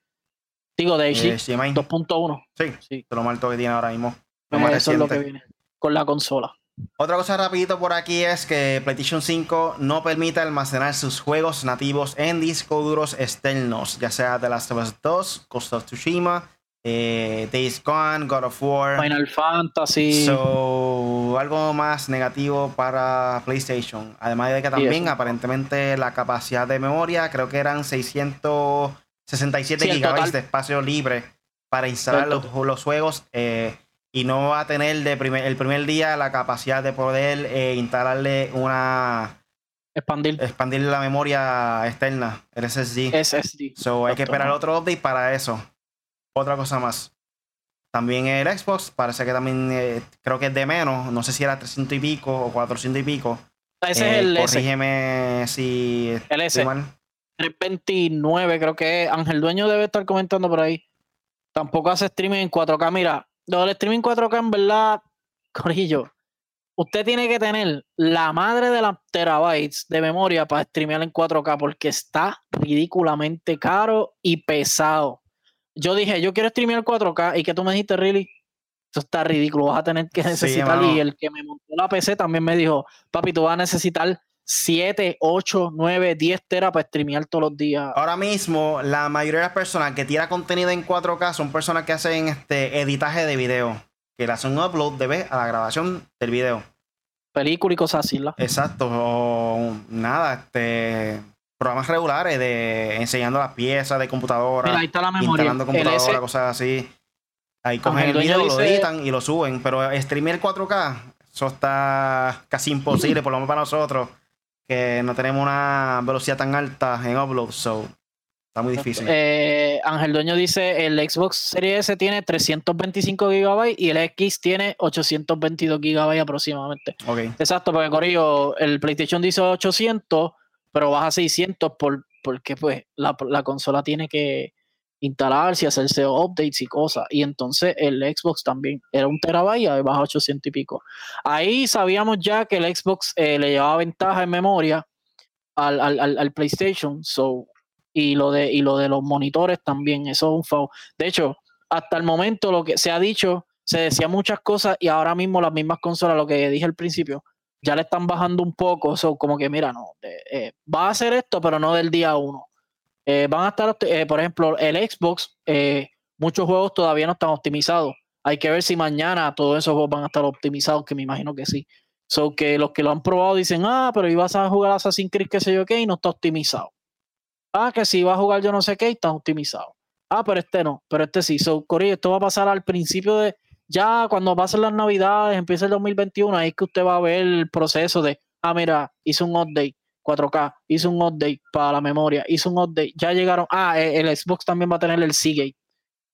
[0.76, 1.38] Digo, de HD.
[1.38, 2.44] 2.1.
[2.58, 3.06] Sí, sí.
[3.10, 4.16] Lo más alto que tiene ahora mismo.
[4.50, 5.44] eso es lo que viene
[5.82, 6.54] con la consola.
[6.98, 12.14] Otra cosa rapidito por aquí es que PlayStation 5 no permite almacenar sus juegos nativos
[12.18, 16.50] en discos duros externos, ya sea The Last of Us 2, Ghost of Tsushima,
[16.84, 19.02] eh, Days Gone, God of War.
[19.02, 20.26] Final Fantasy.
[20.26, 24.16] So, algo más negativo para PlayStation.
[24.20, 30.40] Además de que también aparentemente la capacidad de memoria, creo que eran 667 GB de
[30.40, 31.24] espacio libre
[31.70, 33.24] para instalar los, los, juegos.
[33.32, 33.78] Eh,
[34.14, 37.76] y no va a tener de primer, el primer día la capacidad de poder eh,
[37.76, 39.42] instalarle una
[39.96, 43.14] expandir expandir la memoria externa, el SSD.
[43.24, 43.74] SSD.
[43.76, 45.64] So hay que esperar otro update para eso.
[46.36, 47.14] Otra cosa más.
[47.94, 51.44] También el Xbox, parece que también eh, creo que es de menos, no sé si
[51.44, 53.38] era 300 y pico o 400 y pico.
[53.82, 56.64] Ese es el eh, Corrígeme si el S.
[57.38, 60.86] 329 creo que Ángel Dueño debe estar comentando por ahí.
[61.54, 62.92] Tampoco hace streaming en 4K.
[62.92, 65.02] Mira, lo del streaming 4K, en verdad,
[65.52, 66.12] Corillo,
[66.76, 71.58] usted tiene que tener la madre de las terabytes de memoria para streamear en 4K
[71.58, 75.22] porque está ridículamente caro y pesado.
[75.76, 78.30] Yo dije, yo quiero streamear 4K y que tú me dijiste, really,
[78.88, 80.84] esto está ridículo, vas a tener que necesitar.
[80.84, 84.22] y el que me montó la PC también me dijo, papi, tú vas a necesitar
[84.54, 87.90] 7, 8, 9, 10 teras para streamear todos los días.
[87.96, 91.94] Ahora mismo, la mayoría de las personas que tiran contenido en 4K son personas que
[91.94, 93.82] hacen este editaje de video.
[94.18, 96.64] Que le hacen un upload de vez a la grabación del video.
[97.34, 98.36] Película y cosas así, ¿la?
[98.38, 98.90] Exacto.
[98.92, 101.22] O nada, este.
[101.58, 104.68] Programas regulares de enseñando las piezas de computadora.
[104.68, 105.44] Mira, ahí está la memoria.
[105.44, 106.92] Instalando computadora, cosas así.
[107.64, 109.64] Ahí cogen el video, lo editan y lo suben.
[109.64, 110.96] Pero streamer 4K,
[111.34, 114.10] eso está casi imposible, por lo menos para nosotros
[114.72, 117.90] que no tenemos una velocidad tan alta en upload, so
[118.48, 119.06] está muy difícil.
[119.10, 124.76] Eh, Ángel Dueño dice, el Xbox Series S tiene 325 GB y el X tiene
[124.78, 126.96] 822 GB aproximadamente.
[127.06, 127.34] Okay.
[127.38, 130.32] Exacto, porque Corillo, el PlayStation dice 800,
[130.72, 134.54] pero baja 600 por, porque pues la, la consola tiene que
[135.02, 137.06] instalarse y hacerse updates y cosas.
[137.10, 140.84] Y entonces el Xbox también era un terabyte y baja 800 y pico.
[141.24, 144.88] Ahí sabíamos ya que el Xbox eh, le llevaba ventaja en memoria
[145.56, 147.04] al, al, al, PlayStation.
[147.04, 147.48] So,
[147.94, 150.70] y lo de y lo de los monitores también, eso es un favor.
[150.98, 151.36] De hecho,
[151.70, 155.42] hasta el momento lo que se ha dicho, se decía muchas cosas y ahora mismo
[155.42, 157.24] las mismas consolas, lo que dije al principio,
[157.62, 158.96] ya le están bajando un poco.
[158.96, 162.51] So, como que mira, no, eh, va a hacer esto, pero no del día uno
[163.12, 167.32] eh, van a estar, eh, por ejemplo, el Xbox, eh, muchos juegos todavía no están
[167.32, 167.94] optimizados.
[168.24, 171.34] Hay que ver si mañana todos esos juegos van a estar optimizados, que me imagino
[171.36, 171.68] que sí.
[172.08, 175.28] So que los que lo han probado dicen, ah, pero ibas a jugar Assassin's Creed,
[175.30, 176.72] qué sé yo qué, y no está optimizado.
[177.54, 179.76] Ah, que si iba a jugar yo no sé qué, y está optimizado.
[180.10, 181.40] Ah, pero este no, pero este sí.
[181.40, 183.36] So, Corey, esto va a pasar al principio de,
[183.68, 187.22] ya cuando pasen las navidades, empieza el 2021, ahí es que usted va a ver
[187.22, 192.24] el proceso de, ah, mira, hice un update, 4K, hizo un update para la memoria,
[192.28, 195.56] hizo un update, ya llegaron, ah, e, el, Xbox también va a tener el Seagate,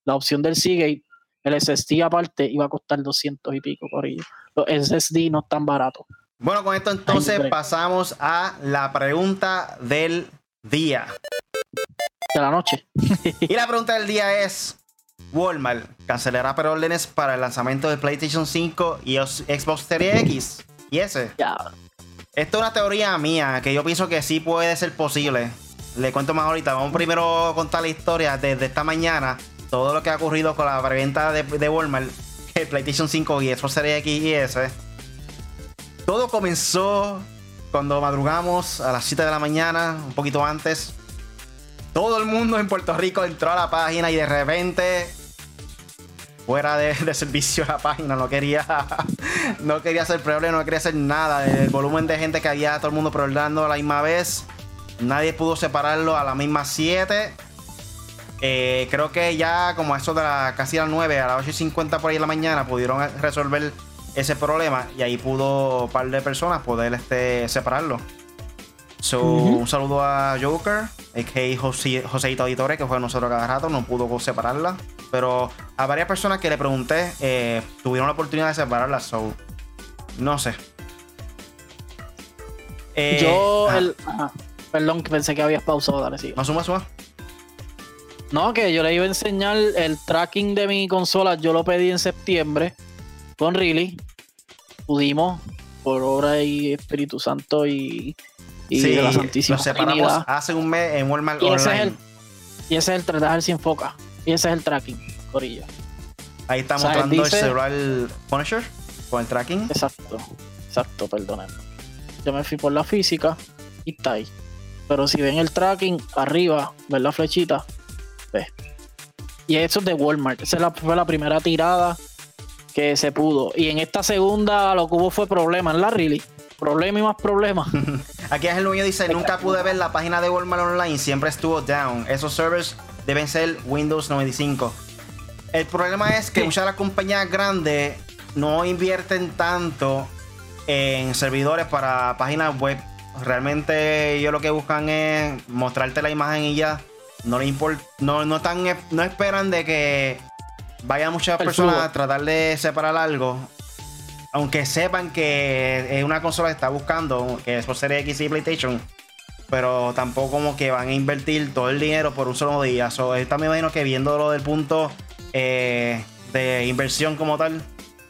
[0.05, 1.03] la opción del Seagate,
[1.43, 4.23] el SSD aparte iba a costar 200 y pico por ello.
[4.53, 6.05] Los SSD no están baratos.
[6.39, 10.27] Bueno, con esto entonces pasamos a la pregunta del
[10.61, 11.07] día.
[12.35, 12.88] De la noche.
[13.39, 14.77] y la pregunta del día es,
[15.31, 21.31] Walmart cancelará preórdenes para el lanzamiento de PlayStation 5 y Xbox Series X y S.
[21.38, 21.57] Ya.
[22.38, 25.49] Esto es una teoría mía, que yo pienso que sí puede ser posible.
[25.95, 26.75] Le cuento más ahorita.
[26.75, 29.39] Vamos primero a contar la historia desde esta mañana.
[29.71, 32.07] Todo lo que ha ocurrido con la preventa de, Walmart,
[32.53, 34.69] el PlayStation 5 y Xbox Series X y S.
[36.05, 37.19] Todo comenzó
[37.71, 40.93] cuando madrugamos a las 7 de la mañana, un poquito antes.
[41.91, 45.11] Todo el mundo en Puerto Rico entró a la página y de repente
[46.47, 48.65] fuera de, servicio la página, no quería
[49.59, 51.45] no quería hacer problema, no quería hacer nada.
[51.45, 54.45] El volumen de gente que había todo el mundo preordenando a la misma vez,
[55.01, 57.33] nadie pudo separarlo a la misma 7.
[58.39, 61.49] Eh, creo que ya como eso de la, casi a las 9, a las 8
[61.49, 63.73] y 50 por ahí en la mañana, pudieron resolver
[64.15, 67.99] ese problema y ahí pudo un par de personas poder este, separarlo.
[69.01, 70.85] So, Un saludo a Joker,
[71.15, 71.57] a.k.a.
[71.59, 74.77] José, Joseito Auditore, que fue nosotros cada rato, no pudo separarla.
[75.12, 79.34] Pero a varias personas que le pregunté, eh, tuvieron la oportunidad de separarla, so,
[80.20, 80.53] no sé.
[82.95, 83.95] Eh, Yo, el,
[84.72, 86.34] perdón, pensé que habías pausado, dale, sí.
[86.36, 86.86] Más suma, suma.
[88.32, 91.91] No, que yo le iba a enseñar el tracking de mi consola, yo lo pedí
[91.91, 92.76] en septiembre
[93.38, 93.97] con Really.
[94.86, 95.39] Pudimos,
[95.84, 98.16] por obra y Espíritu Santo y
[98.70, 99.58] y sí, de la Santísima.
[99.58, 101.97] Lo separamos hace un mes en Walmart y Ese es el,
[102.70, 103.95] y ese es el tratar sin foca.
[104.28, 104.99] Y ese es el tracking,
[105.32, 105.63] Corillo.
[106.49, 107.71] Ahí está mostrando el celular
[108.30, 108.61] Punisher
[109.09, 109.63] con el tracking.
[109.69, 110.17] Exacto,
[110.67, 111.53] exacto, perdónenme.
[112.25, 113.38] Yo me fui por la física
[113.86, 114.28] y está ahí.
[114.89, 117.65] Pero si ven el tracking arriba, ven la flechita,
[118.34, 118.47] ve.
[119.47, 120.41] Y eso es de Walmart.
[120.41, 121.95] Esa fue la primera tirada
[122.73, 123.53] que se pudo.
[123.55, 126.21] Y en esta segunda lo que hubo fue problema en la really
[126.59, 127.69] Problema y más problemas.
[128.30, 132.05] Aquí Ángel Núñez dice, nunca pude ver la página de Walmart Online, siempre estuvo down.
[132.09, 132.75] Esos servers
[133.08, 134.72] deben ser Windows 95.
[135.53, 137.97] El problema es que muchas de las compañías grandes
[138.36, 140.08] no invierten tanto
[140.68, 142.78] en servidores para páginas web.
[143.24, 146.82] Realmente ellos lo que buscan es mostrarte la imagen y ya.
[147.24, 150.20] No le importa, no, no, tan, no esperan de que
[150.84, 153.39] vayan muchas personas a tratar de separar algo
[154.38, 158.30] aunque sepan que es una consola que está buscando, que es por Series X y
[158.30, 158.80] PlayStation,
[159.49, 162.91] pero tampoco como que van a invertir todo el dinero por un solo día.
[162.91, 164.91] So, también imagino que viéndolo del punto
[165.33, 167.61] eh, de inversión como tal,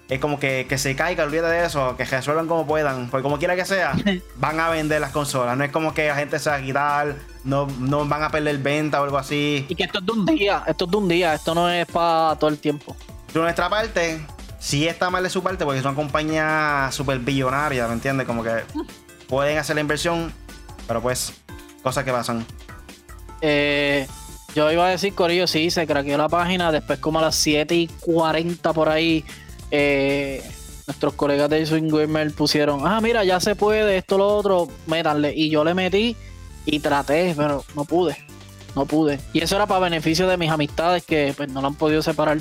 [0.10, 3.40] es como que, que se caiga, olvídate de eso, que resuelvan como puedan, porque como
[3.40, 3.94] quiera que sea,
[4.38, 5.58] van a vender las consolas.
[5.58, 8.58] No es como que la gente se va a quitar, no, no van a perder
[8.60, 9.66] venta o algo así.
[9.68, 11.86] Y que esto es de un día, esto es de un día, esto no es
[11.88, 12.96] para todo el tiempo.
[13.34, 14.26] De nuestra parte,
[14.60, 18.26] sí está mal de su parte porque es una compañía súper billonaria, ¿me entiendes?
[18.26, 18.64] Como que
[19.28, 20.34] pueden hacer la inversión,
[20.88, 21.34] pero pues,
[21.84, 22.46] cosas que pasan.
[23.42, 24.08] Eh,
[24.56, 26.72] yo iba a decir, Corillo, sí, se craqueó la página.
[26.72, 29.24] Después, como a las 7 y 40 por ahí,
[29.70, 30.44] eh,
[30.88, 35.34] nuestros colegas de Swing Gamer pusieron: Ah, mira, ya se puede, esto, lo otro, métanle.
[35.36, 36.16] Y yo le metí
[36.66, 38.18] y traté, pero no pude.
[38.76, 39.20] No pude.
[39.34, 42.40] Y eso era para beneficio de mis amistades que pues, no lo han podido separar.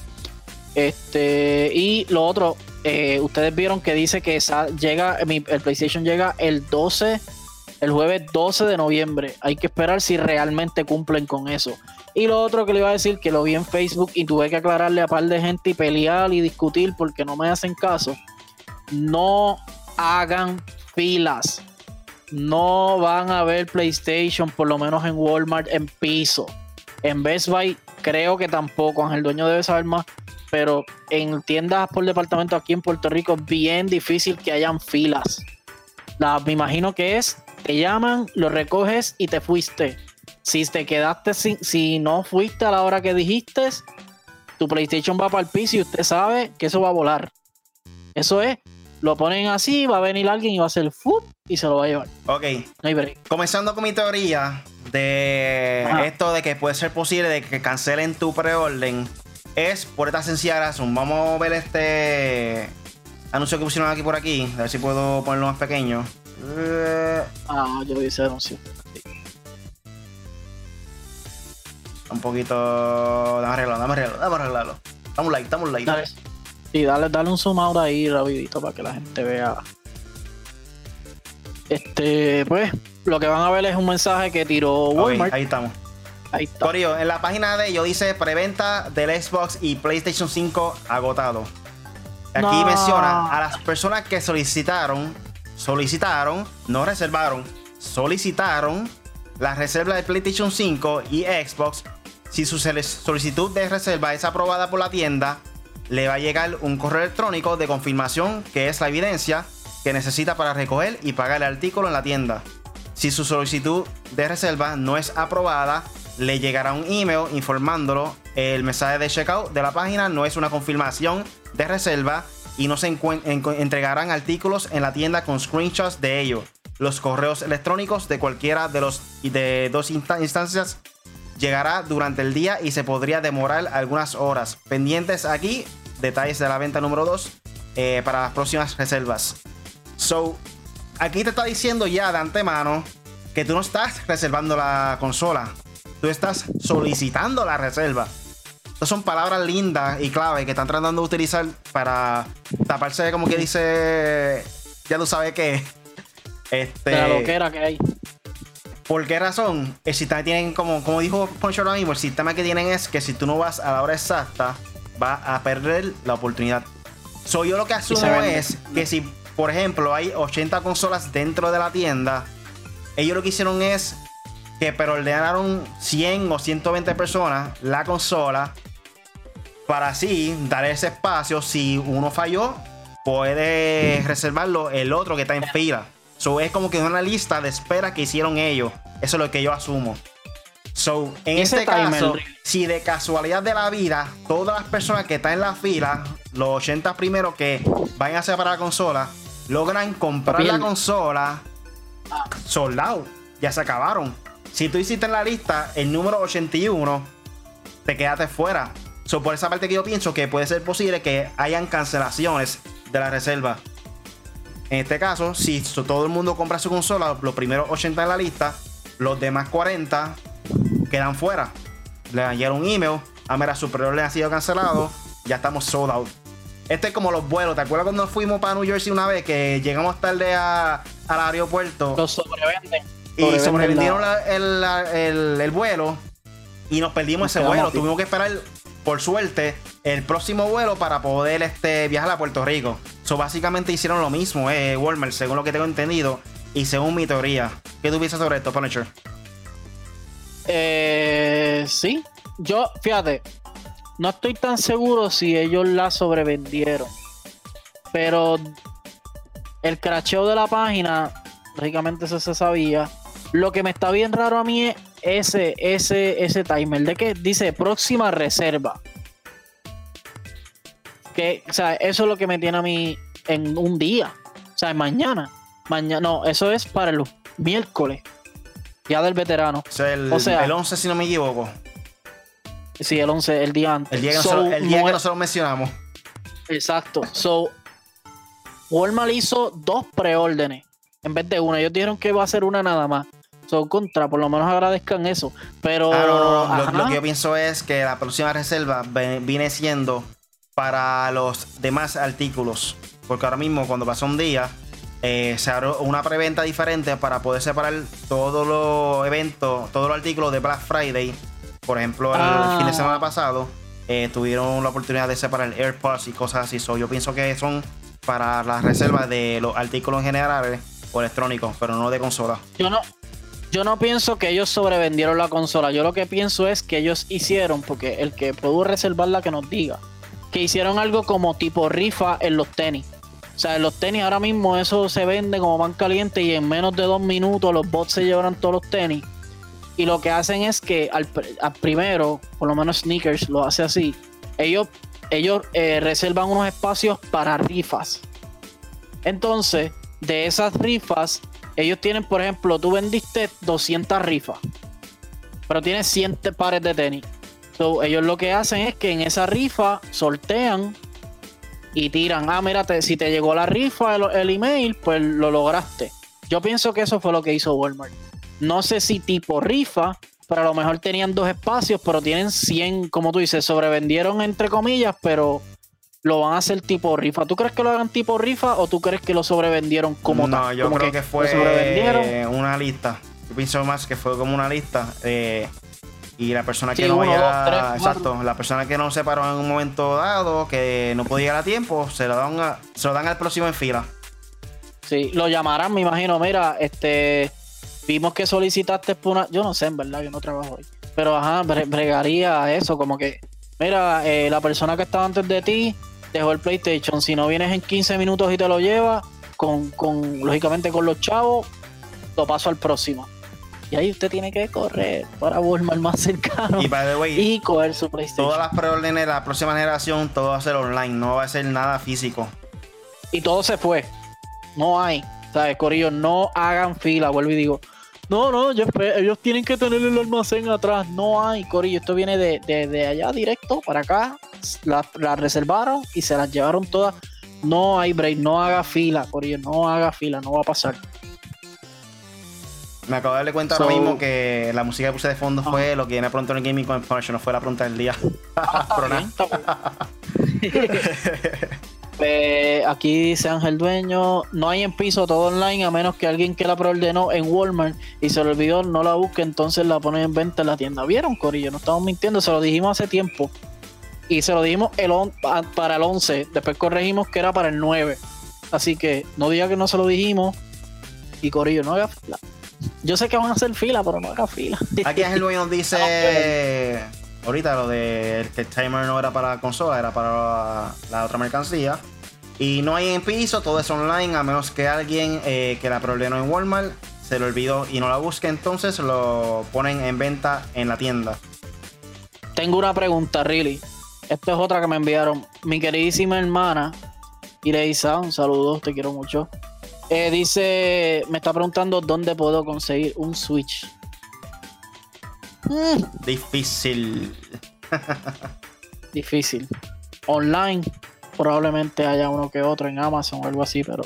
[0.74, 4.38] Este, y lo otro, eh, ustedes vieron que dice que
[4.78, 7.20] llega, el PlayStation llega el 12
[7.80, 9.34] el jueves 12 de noviembre.
[9.40, 11.76] Hay que esperar si realmente cumplen con eso.
[12.14, 14.48] Y lo otro que le iba a decir, que lo vi en Facebook y tuve
[14.48, 18.16] que aclararle a par de gente y pelear y discutir porque no me hacen caso.
[18.90, 19.58] No
[19.96, 20.62] hagan
[20.94, 21.62] filas.
[22.32, 26.46] No van a ver PlayStation, por lo menos en Walmart, en piso.
[27.02, 29.04] En Best Buy, creo que tampoco.
[29.04, 30.06] Ángel Dueño debe saber más.
[30.50, 35.44] Pero en tiendas por departamento aquí en Puerto Rico bien difícil que hayan filas.
[36.18, 39.96] La, me imagino que es te llaman, lo recoges y te fuiste.
[40.42, 43.68] Si te quedaste sin, si no fuiste a la hora que dijiste,
[44.58, 47.30] tu PlayStation va para el piso y usted sabe que eso va a volar.
[48.14, 48.58] Eso es,
[49.00, 51.24] lo ponen así, va a venir alguien y va a hacer ¡fup!
[51.48, 52.08] y se lo va a llevar.
[52.26, 52.44] Ok.
[53.28, 54.62] Comenzando con mi teoría
[54.92, 59.08] de esto de que puede ser posible de que cancelen tu preorden,
[59.56, 60.94] es por esta sencilla razón.
[60.94, 62.68] Vamos a ver este
[63.36, 66.04] anuncio que pusieron aquí por aquí, a ver si puedo ponerlo más pequeño.
[66.56, 68.56] Eh, ah, yo vi ese anuncio.
[72.10, 73.40] Un poquito.
[73.40, 74.78] Dame arreglarlo, dame arreglarlo, dame arreglarlo.
[75.14, 75.86] Dame un like, dame un like.
[75.86, 76.06] Dale.
[76.72, 79.56] Sí, dale, dale un zoom out ahí rapidito para que la gente vea.
[81.68, 82.70] Este, pues,
[83.04, 85.32] lo que van a ver es un mensaje que tiró Walmart.
[85.32, 85.72] ahí estamos.
[86.32, 86.70] Ahí está.
[87.00, 91.44] en la página de ellos dice preventa del Xbox y PlayStation 5 agotado.
[92.36, 95.14] Aquí menciona a las personas que solicitaron
[95.56, 97.42] solicitaron, no reservaron,
[97.78, 98.88] solicitaron
[99.38, 101.82] la reserva de PlayStation 5 y Xbox.
[102.30, 105.38] Si su solicitud de reserva es aprobada por la tienda,
[105.88, 109.44] le va a llegar un correo electrónico de confirmación que es la evidencia
[109.84, 112.42] que necesita para recoger y pagar el artículo en la tienda.
[112.94, 115.84] Si su solicitud de reserva no es aprobada,
[116.18, 118.16] le llegará un email informándolo.
[118.34, 122.24] El mensaje de checkout de la página no es una confirmación de reserva,
[122.58, 126.44] y no se entregarán artículos en la tienda con screenshots de ello.
[126.78, 130.78] Los correos electrónicos de cualquiera de los de dos instancias
[131.38, 134.58] llegará durante el día y se podría demorar algunas horas.
[134.68, 135.64] Pendientes aquí,
[136.00, 137.32] detalles de la venta número 2
[137.76, 139.36] eh, para las próximas reservas.
[139.96, 140.36] So,
[140.98, 142.84] aquí te está diciendo ya de antemano
[143.34, 145.52] que tú no estás reservando la consola,
[146.00, 148.06] tú estás solicitando la reserva.
[148.72, 152.26] Estas son palabras lindas y clave que están tratando de utilizar para
[152.66, 154.44] taparse, como que dice,
[154.88, 155.64] ya tú sabes qué.
[156.50, 157.78] Este, lo que era que hay.
[158.86, 159.76] ¿Por qué razón?
[159.84, 163.00] El sistema tienen, como, como dijo Poncho ahora mismo, el sistema que tienen es que
[163.00, 164.54] si tú no vas a la hora exacta,
[164.98, 166.64] vas a perder la oportunidad.
[167.24, 169.00] So, yo lo que asumo es que si,
[169.34, 172.26] por ejemplo, hay 80 consolas dentro de la tienda,
[172.96, 173.96] ellos lo que hicieron es
[174.58, 178.52] que pero ordenaron 100 o 120 personas la consola
[179.66, 181.42] para así dar ese espacio.
[181.42, 182.54] Si uno falló,
[183.04, 185.86] puede reservarlo el otro que está en fila.
[186.18, 188.72] So, es como que una lista de espera que hicieron ellos.
[189.02, 189.96] Eso es lo que yo asumo.
[190.72, 195.32] So, en este caso, si de casualidad de la vida, todas las personas que están
[195.32, 197.60] en la fila, los 80 primeros que
[197.96, 199.08] vayan a separar la consola,
[199.48, 201.40] logran comprar la consola
[202.46, 203.06] soldado.
[203.40, 204.14] Ya se acabaron.
[204.56, 207.02] Si tú hiciste en la lista el número 81,
[207.84, 208.72] te quedaste fuera.
[209.04, 212.98] So, por esa parte que yo pienso que puede ser posible que hayan cancelaciones de
[212.98, 213.58] la reserva.
[214.70, 218.16] En este caso, si todo el mundo compra su consola, los primeros 80 en la
[218.16, 218.54] lista,
[218.96, 220.16] los demás 40
[220.90, 221.50] quedan fuera.
[222.14, 224.90] Le llegar un email, a ah, mira, su le ha sido cancelado,
[225.26, 226.08] ya estamos sold out.
[226.70, 227.56] Este es como los vuelos.
[227.56, 231.94] ¿Te acuerdas cuando fuimos para New Jersey una vez que llegamos tarde al aeropuerto?
[231.94, 232.95] Los sobrevenden.
[233.16, 235.96] Y sobrevendieron el, el, vuelo
[236.70, 237.70] y nos perdimos ese vuelo.
[237.70, 238.30] Tuvimos que esperar
[238.86, 242.78] por suerte, el próximo vuelo para poder este, viajar a Puerto Rico.
[243.02, 246.20] So, básicamente hicieron lo mismo, eh, Walmart, según lo que tengo entendido
[246.54, 247.50] y según mi teoría.
[247.82, 248.86] ¿Qué tú piensas sobre esto, Punisher?
[250.46, 252.04] Eh, sí,
[252.38, 253.22] yo, fíjate,
[253.98, 256.86] no estoy tan seguro si ellos la sobrevendieron,
[257.92, 258.36] pero
[259.62, 261.12] el cracheo de la página,
[261.56, 262.88] lógicamente eso se sabía.
[263.32, 267.14] Lo que me está bien raro a mí es ese, ese, ese timer de que
[267.14, 268.80] dice próxima reserva.
[271.14, 272.96] Que, o sea, eso es lo que me tiene a mí
[273.26, 274.12] en un día.
[274.54, 275.30] O sea, mañana.
[275.68, 277.02] Mañana, no, eso es para el
[277.38, 278.02] miércoles.
[278.88, 279.62] Ya del veterano.
[279.66, 281.48] O sea, el, O sea- el 11, si no me equivoco.
[282.78, 283.92] Sí, el 11, el día antes.
[283.92, 285.70] El día que, So, nosotros, el día no que nosotros mencionamos.
[286.48, 287.00] Exacto.
[287.12, 287.50] So,
[288.70, 290.64] Walmart hizo dos preórdenes
[291.02, 291.58] en vez de una.
[291.58, 293.06] Ellos dijeron que va a ser una nada más.
[293.46, 295.32] So, contra, por lo menos agradezcan eso.
[295.60, 295.92] Pero.
[295.92, 296.78] Ah, no, no, no.
[296.78, 298.82] Lo, que yo pienso es que la próxima reserva
[299.20, 300.02] viene siendo
[300.54, 302.76] para los demás artículos.
[303.06, 304.48] Porque ahora mismo, cuando pasa un día,
[305.02, 307.74] eh, se abre una preventa diferente para poder separar
[308.08, 311.14] todos los eventos, todos los artículos de Black Friday.
[311.64, 312.54] Por ejemplo, el Ah.
[312.58, 313.48] fin de semana pasado,
[313.88, 316.58] eh, tuvieron la oportunidad de separar AirPods y cosas así.
[316.58, 317.62] So, yo pienso que son
[318.04, 320.60] para las reservas de los artículos en general
[320.92, 322.38] o electrónicos, pero no de consola.
[322.58, 322.80] Yo no,
[323.56, 325.72] yo no pienso que ellos sobrevendieron la consola.
[325.72, 329.48] Yo lo que pienso es que ellos hicieron, porque el que pudo reservarla que nos
[329.48, 329.78] diga,
[330.30, 332.84] que hicieron algo como tipo rifa en los tenis.
[333.34, 336.46] O sea, en los tenis ahora mismo eso se vende como pan caliente y en
[336.46, 339.02] menos de dos minutos los bots se llevan todos los tenis.
[339.78, 343.42] Y lo que hacen es que al, pr- al primero, por lo menos Sneakers lo
[343.42, 343.94] hace así,
[344.36, 344.68] ellos,
[345.08, 348.02] ellos eh, reservan unos espacios para rifas.
[349.02, 351.22] Entonces, de esas rifas,
[351.56, 354.38] ellos tienen, por ejemplo, tú vendiste 200 rifas,
[355.48, 357.04] pero tienes 100 pares de tenis.
[357.56, 360.76] So, ellos lo que hacen es que en esa rifa sortean
[361.72, 365.90] y tiran, ah, mírate, si te llegó la rifa, el, el email, pues lo lograste.
[366.28, 367.92] Yo pienso que eso fue lo que hizo Walmart.
[368.40, 369.98] No sé si tipo rifa,
[370.28, 374.48] pero a lo mejor tenían dos espacios, pero tienen 100, como tú dices, sobrevendieron entre
[374.48, 375.40] comillas, pero
[376.06, 377.26] lo van a hacer tipo rifa.
[377.26, 380.36] ¿Tú crees que lo hagan tipo rifa o tú crees que lo sobrevendieron como no,
[380.40, 380.56] tal?
[380.56, 382.34] yo Como creo que, lo fue sobrevendieron.
[382.34, 382.98] una lista.
[383.28, 384.86] Yo pienso más que fue como una lista.
[385.02, 385.48] eh,
[386.18, 387.20] y la persona que Sí, no uno, vaya.
[387.20, 387.44] dos,
[387.74, 391.24] tres, exacto, la persona que no se paró en un momento dado, que no podía
[391.26, 393.84] llegar a tiempo, se lo dan, a- se lo dan al próximo en fila.
[394.82, 396.18] Sí, lo llamarán, me imagino.
[396.18, 397.30] Mira, este,
[397.88, 401.16] vimos que solicitaste por una, yo no sé, en verdad, yo no trabajo ahí, pero
[401.16, 403.20] ajá, bre- bregaría eso, como que,
[403.58, 405.74] mira, eh, la persona que estaba antes de ti
[406.12, 409.04] dejó el PlayStation, si no vienes en 15 minutos y te lo llevas,
[409.36, 411.46] con, con lógicamente con los chavos,
[412.16, 413.06] lo paso al próximo.
[413.70, 417.40] Y ahí usted tiene que correr para Walmart más cercano Y by the way, y
[417.40, 418.26] coger su PlayStation.
[418.26, 421.28] todas las preórdenes de la próxima generación, todo va a ser online, no va a
[421.28, 422.28] ser nada físico.
[423.12, 423.84] y todo se fue.
[424.56, 425.04] No hay.
[425.32, 425.90] ¿Sabes, Corillo?
[425.90, 427.60] No hagan fila, vuelvo y digo.
[428.08, 430.88] No, no, ellos tienen que tener el almacén atrás.
[430.90, 431.80] No hay, Corillo.
[431.80, 434.16] Esto viene de, de- de allá directo para acá.
[434.64, 436.94] Las las reservaron y se las llevaron todas.
[437.42, 439.38] No hay break, no haga fila, Corillo.
[439.38, 440.76] No haga fila, no va a pasar.
[442.86, 445.74] Me acabo de darle cuenta ahora mismo que la música que puse de fondo fue
[445.74, 447.76] lo que viene pronto en el Gaming con el Punisher, no fue la pregunta del
[447.76, 447.96] día.
[448.88, 449.26] Bien, está
[450.40, 451.50] bien.
[451.98, 456.34] Pues, aquí dice Ángel Dueño, no hay en piso todo online a menos que alguien
[456.34, 460.02] que la preordenó en Walmart y se le olvidó, no la busque, entonces la ponen
[460.02, 460.84] en venta en la tienda.
[460.84, 461.50] ¿Vieron, Corillo?
[461.50, 463.30] No estamos mintiendo, se lo dijimos hace tiempo.
[464.08, 467.48] Y se lo dijimos el on- pa- para el 11, después corregimos que era para
[467.48, 467.96] el 9.
[468.52, 470.36] Así que no diga que no se lo dijimos.
[471.22, 472.18] Y Corillo, no haga fila.
[472.82, 474.58] Yo sé que van a hacer fila, pero no haga fila.
[474.84, 475.76] Aquí Ángel Dueño dice
[477.26, 481.18] ahorita lo de que el timer no era para la consola, era para la, otra
[481.18, 481.78] mercancía.
[482.38, 485.80] Y no hay en piso, todo es online, a menos que alguien eh, que la
[485.80, 486.72] preordenó en Walmart
[487.02, 491.18] se lo olvidó y no la busque, entonces lo ponen en venta en la tienda.
[492.34, 493.60] Tengo una pregunta, really.
[494.08, 495.26] Esta es otra que me enviaron.
[495.44, 496.72] Mi queridísima hermana,
[497.42, 499.28] Ireisa, un saludo, te quiero mucho.
[499.88, 503.66] Eh, dice, me está preguntando dónde puedo conseguir un Switch.
[505.48, 507.14] Mm, Difícil.
[508.92, 509.48] difícil.
[510.06, 510.62] Online,
[511.16, 513.84] probablemente haya uno que otro en Amazon o algo así, pero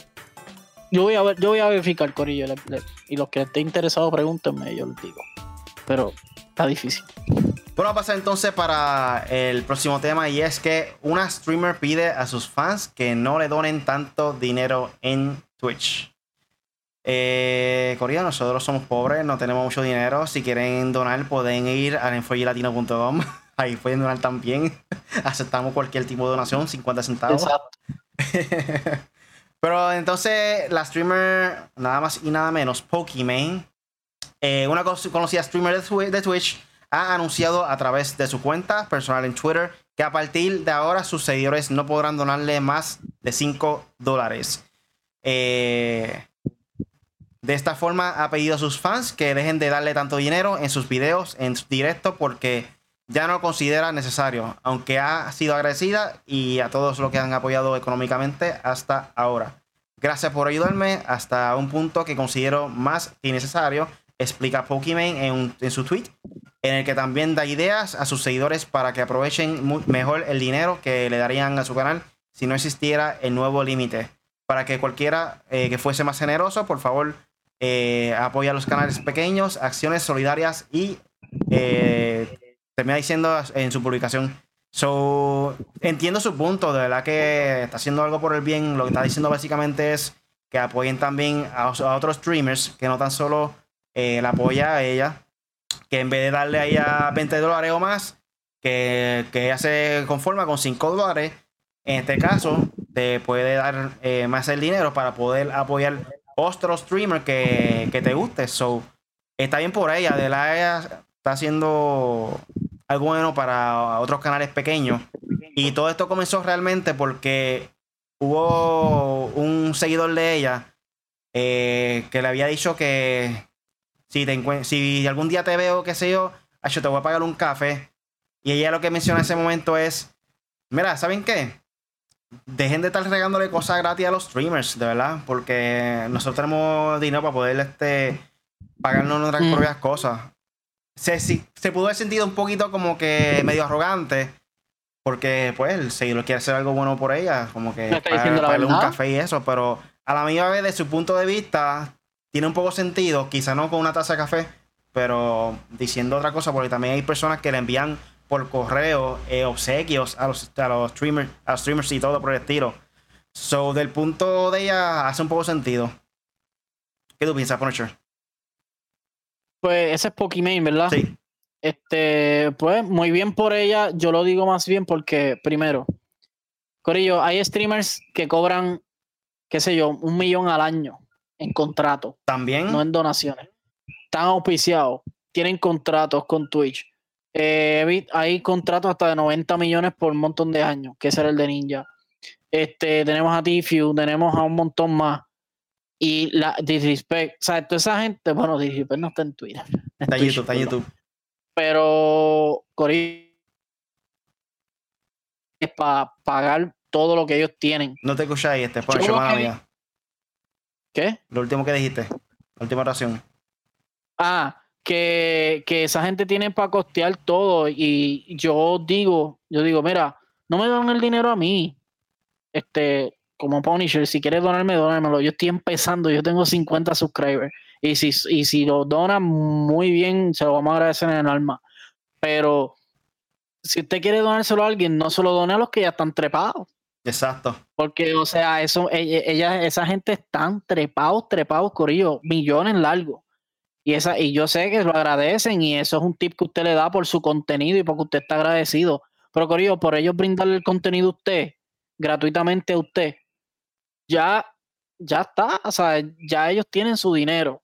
[0.90, 3.66] yo voy a ver, yo voy a verificar, Corillo, le- le- y los que estén
[3.66, 5.20] interesados, pregúntenme, yo les digo.
[5.86, 7.02] Pero está difícil.
[7.76, 12.26] Bueno, a pasar entonces para el próximo tema y es que una streamer pide a
[12.26, 16.09] sus fans que no le donen tanto dinero en Twitch.
[17.04, 20.26] Eh, Corea, nosotros somos pobres, no tenemos mucho dinero.
[20.26, 23.20] Si quieren donar, pueden ir a enfoyelatino.com.
[23.56, 24.72] Ahí pueden donar también.
[25.24, 27.42] Aceptamos cualquier tipo de donación, 50 centavos.
[27.42, 27.78] Exacto.
[29.60, 33.66] Pero entonces la streamer, nada más y nada menos, Pokimane,
[34.40, 39.24] eh, una co- conocida streamer de Twitch, ha anunciado a través de su cuenta personal
[39.26, 43.84] en Twitter que a partir de ahora sus seguidores no podrán donarle más de 5
[43.98, 44.64] dólares.
[45.22, 46.26] Eh,
[47.42, 50.70] de esta forma ha pedido a sus fans que dejen de darle tanto dinero en
[50.70, 52.66] sus videos en directo porque
[53.06, 57.32] ya no lo considera necesario, aunque ha sido agradecida y a todos los que han
[57.32, 59.62] apoyado económicamente hasta ahora.
[59.96, 63.88] Gracias por ayudarme hasta un punto que considero más innecesario,
[64.18, 66.04] explica Pokimane en, en su tweet,
[66.62, 70.78] en el que también da ideas a sus seguidores para que aprovechen mejor el dinero
[70.82, 74.08] que le darían a su canal si no existiera el nuevo límite.
[74.46, 77.14] Para que cualquiera eh, que fuese más generoso, por favor,
[77.60, 80.98] eh, apoya a los canales pequeños, acciones solidarias y
[81.50, 84.34] eh, termina diciendo en su publicación.
[84.72, 88.78] So, entiendo su punto, de verdad que está haciendo algo por el bien.
[88.78, 90.16] Lo que está diciendo básicamente es
[90.48, 93.54] que apoyen también a, otros streamers, que no tan solo
[93.94, 95.22] eh, la apoya a ella,
[95.88, 98.18] que en vez de darle a ella 20 dólares o más,
[98.60, 101.32] que, que ella se conforma con 5 dólares.
[101.84, 107.22] En este caso, te puede dar eh, más el dinero para poder apoyar otro streamer
[107.22, 108.48] que, que te guste.
[108.48, 108.82] So,
[109.36, 112.40] está bien por ella, de la ella está haciendo
[112.88, 115.02] algo bueno para otros canales pequeños.
[115.54, 117.70] Y todo esto comenzó realmente porque
[118.18, 120.74] hubo un seguidor de ella
[121.32, 123.46] eh, que le había dicho que
[124.08, 126.32] si, te si algún día te veo, qué sé yo,
[126.68, 127.90] yo te voy a pagar un café.
[128.42, 130.10] Y ella lo que menciona en ese momento es,
[130.70, 131.59] mira, ¿saben qué?
[132.46, 137.22] Dejen de estar regándole cosas gratis a los streamers, de verdad, porque nosotros tenemos dinero
[137.22, 138.20] para poder este,
[138.80, 139.52] pagarnos nuestras mm.
[139.52, 140.20] propias cosas
[141.00, 144.30] se, se pudo haber sentido un poquito como que medio arrogante.
[145.02, 149.10] Porque, pues, si lo quiere hacer algo bueno por ella, como que para, un café
[149.10, 151.94] y eso, pero a la misma vez, de su punto de vista,
[152.30, 154.46] tiene un poco sentido, quizá no con una taza de café,
[154.92, 157.98] pero diciendo otra cosa, porque también hay personas que le envían
[158.30, 162.32] por correo eh, obsequios a los, a los streamers, a los streamers y todo por
[162.32, 162.72] el estilo.
[163.34, 165.90] So, del punto de ella, hace un poco sentido.
[167.18, 167.98] ¿Qué tú piensas, Punisher?
[169.60, 170.90] Pues ese es Pokimane, ¿verdad?
[170.90, 171.16] Sí.
[171.60, 173.90] Este, pues muy bien por ella.
[173.94, 175.84] Yo lo digo más bien porque, primero,
[176.82, 178.80] Corillo, hay streamers que cobran,
[179.48, 181.00] qué sé yo, un millón al año
[181.38, 182.16] en contrato.
[182.24, 182.70] También.
[182.70, 183.48] No en donaciones.
[184.04, 185.00] Están auspiciados,
[185.32, 186.89] tienen contratos con Twitch.
[187.32, 191.30] Eh, hay contratos hasta de 90 millones por un montón de años, que ese era
[191.30, 191.86] el de Ninja.
[192.50, 195.22] Este, tenemos a Tifu, tenemos a un montón más.
[195.98, 199.62] Y la Disrespect, o sea, toda esa gente, bueno, Disrespect no está en Twitter.
[199.98, 200.84] Está en YouTube, está en YouTube.
[201.54, 203.38] Pero Cory
[205.60, 207.94] es para pagar todo lo que ellos tienen.
[208.02, 208.98] No te escucháis, este, por
[209.36, 209.66] mía.
[210.92, 211.20] ¿Qué?
[211.28, 213.22] Lo último que dijiste, la última oración.
[214.18, 217.68] Ah, que, que esa gente tiene para costear todo.
[217.68, 220.18] Y yo digo, yo digo, mira,
[220.48, 221.76] no me dan el dinero a mí.
[222.52, 225.20] Este, como Punisher, si quieres donarme, donármelo.
[225.20, 227.52] Yo estoy empezando, yo tengo 50 subscribers.
[227.80, 231.28] Y si, y si lo donan muy bien, se lo vamos a agradecer en el
[231.28, 231.60] alma.
[232.20, 232.74] Pero
[233.62, 236.12] si usted quiere donárselo a alguien, no se lo done a los que ya están
[236.12, 236.68] trepados.
[237.04, 237.56] Exacto.
[237.74, 243.22] Porque, o sea, eso, e, e, ella, esa gente están trepados, trepados, corillo, millones largos.
[243.84, 246.64] Y, esa, y yo sé que lo agradecen y eso es un tip que usted
[246.64, 249.02] le da por su contenido y porque usted está agradecido.
[249.32, 251.52] Pero, Corillo, por ellos brindarle el contenido a usted,
[251.98, 253.14] gratuitamente a usted,
[254.08, 254.44] ya,
[254.98, 257.62] ya está, o sea, ya ellos tienen su dinero.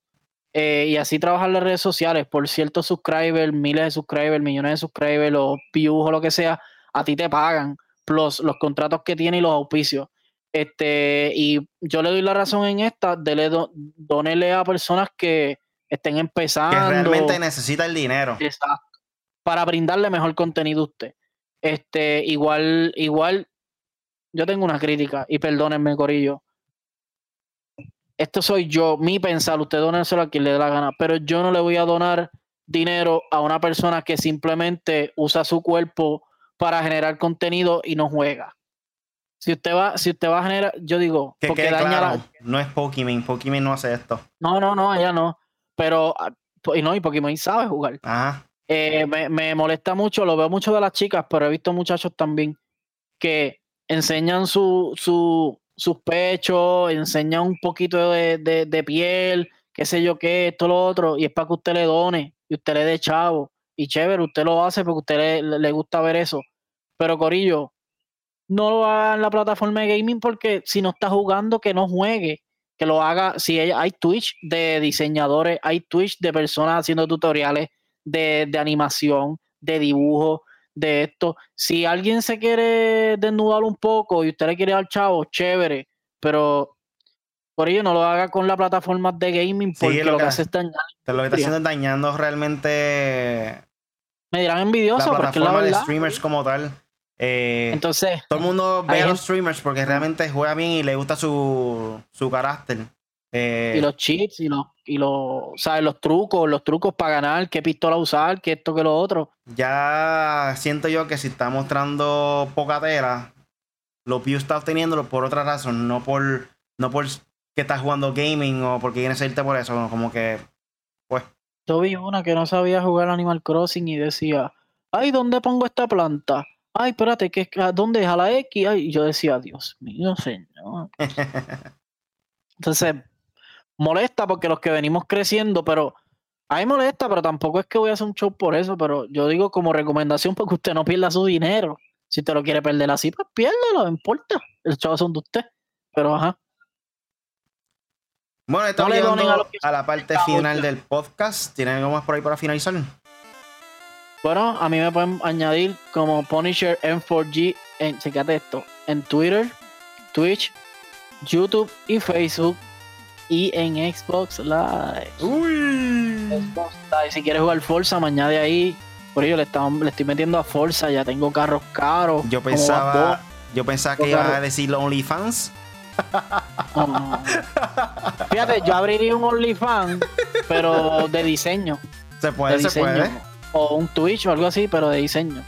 [0.52, 4.76] Eh, y así trabajan las redes sociales, por ciertos subscribers, miles de subscribers, millones de
[4.78, 6.58] subscribers, los views o lo que sea,
[6.94, 10.08] a ti te pagan, plus los contratos que tiene y los auspicios.
[10.52, 15.58] Este, y yo le doy la razón en esta, dele, donele a personas que
[15.88, 16.76] estén empezando.
[16.76, 18.36] Que realmente necesita el dinero.
[18.40, 18.98] Exacto.
[19.42, 21.14] Para brindarle mejor contenido a usted.
[21.62, 23.48] Este, igual, igual,
[24.32, 26.42] yo tengo una crítica y perdónenme, Corillo.
[28.18, 31.42] Esto soy yo, mi pensar, usted donéselo a quien le dé la gana, pero yo
[31.42, 32.30] no le voy a donar
[32.66, 36.26] dinero a una persona que simplemente usa su cuerpo
[36.56, 38.56] para generar contenido y no juega.
[39.38, 42.26] Si usted va, si usted va a generar, yo digo, que porque daña la...
[42.40, 44.20] No es Pokémon, Pokémon no hace esto.
[44.40, 45.38] No, no, no, ella no.
[45.76, 46.32] Pero, ah,
[46.74, 48.00] y no, y Pokémon sabe jugar.
[48.68, 52.12] Eh, me, me molesta mucho, lo veo mucho de las chicas, pero he visto muchachos
[52.16, 52.58] también
[53.18, 60.18] que enseñan su, su, sus pechos, enseñan un poquito de, de, piel, qué sé yo
[60.18, 62.98] qué, esto, lo otro, y es para que usted le done y usted le dé
[62.98, 63.52] chavo.
[63.78, 66.40] Y chévere, usted lo hace porque a usted le, le gusta ver eso.
[66.96, 67.74] Pero Corillo,
[68.48, 71.86] no lo haga en la plataforma de gaming porque si no está jugando, que no
[71.86, 72.42] juegue.
[72.76, 77.68] Que lo haga, si hay Twitch de diseñadores, hay Twitch de personas haciendo tutoriales
[78.04, 80.42] de, de animación, de dibujo,
[80.76, 81.36] de esto.
[81.54, 85.88] Si alguien se quiere desnudar un poco y usted le quiere dar chavo, chévere,
[86.20, 86.76] pero
[87.56, 90.50] por ello no lo haga con la plataforma de gaming porque lo, que, hace es
[90.50, 90.74] dañar.
[91.06, 93.62] Lo que está haciendo es dañando realmente.
[94.30, 96.70] Me dirán envidioso la porque la de streamers como tal.
[97.18, 100.96] Eh, Entonces, todo el mundo ve a los streamers porque realmente juega bien y le
[100.96, 102.78] gusta su, su carácter.
[103.32, 105.82] Eh, y los chips y los, y los, ¿sabes?
[105.82, 109.30] Los trucos, los trucos para ganar, qué pistola usar, qué esto, que lo otro.
[109.54, 113.34] Ya siento yo que si está mostrando poca tela,
[114.06, 116.48] los views está obteniéndolo por otra razón, no por,
[116.78, 120.38] no por que estás jugando gaming o porque quieres irte por eso, como que
[121.66, 124.52] Yo vi una que no sabía jugar Animal Crossing y decía,
[124.92, 126.46] ay, ¿dónde pongo esta planta?
[126.78, 128.06] Ay, espérate, ¿qué, ¿a ¿dónde es?
[128.06, 128.66] A la X.
[128.66, 130.90] Ay, y yo decía, Dios mío, señor.
[132.58, 132.94] Entonces,
[133.78, 135.94] molesta porque los que venimos creciendo, pero
[136.48, 139.06] a mí molesta, pero tampoco es que voy a hacer un show por eso, pero
[139.06, 141.78] yo digo como recomendación porque usted no pierda su dinero.
[142.08, 144.40] Si usted lo quiere perder así, pues piérdelo, no importa.
[144.62, 145.44] El show son de usted.
[145.94, 146.38] Pero ajá.
[148.48, 151.56] Bueno, estamos No llegando a que a la parte final del podcast.
[151.56, 152.74] ¿Tienen algo más por ahí para finalizar?
[154.26, 159.48] Bueno, a mí me pueden añadir como Punisher M4G en, checate esto, en Twitter,
[160.10, 160.52] Twitch,
[161.22, 162.56] YouTube y Facebook
[163.28, 165.12] y en Xbox Live.
[165.20, 166.26] Uy.
[166.28, 167.12] Xbox Live.
[167.12, 168.76] Si quieres jugar Forza, me añade ahí.
[169.14, 172.24] Por ello le, estamos- le estoy metiendo a Forza, ya tengo carros caros.
[172.28, 173.20] Yo pensaba,
[173.54, 175.52] yo pensaba que iba a decir OnlyFans.
[176.74, 176.92] Bunny.
[176.92, 177.22] No, no.
[178.28, 180.00] Fíjate, yo abriría un OnlyFans,
[180.48, 181.78] pero de diseño.
[182.20, 182.86] Se puede, de se diseño.
[182.86, 183.25] puede.
[183.58, 185.42] O un Twitch o algo así, pero de diseño.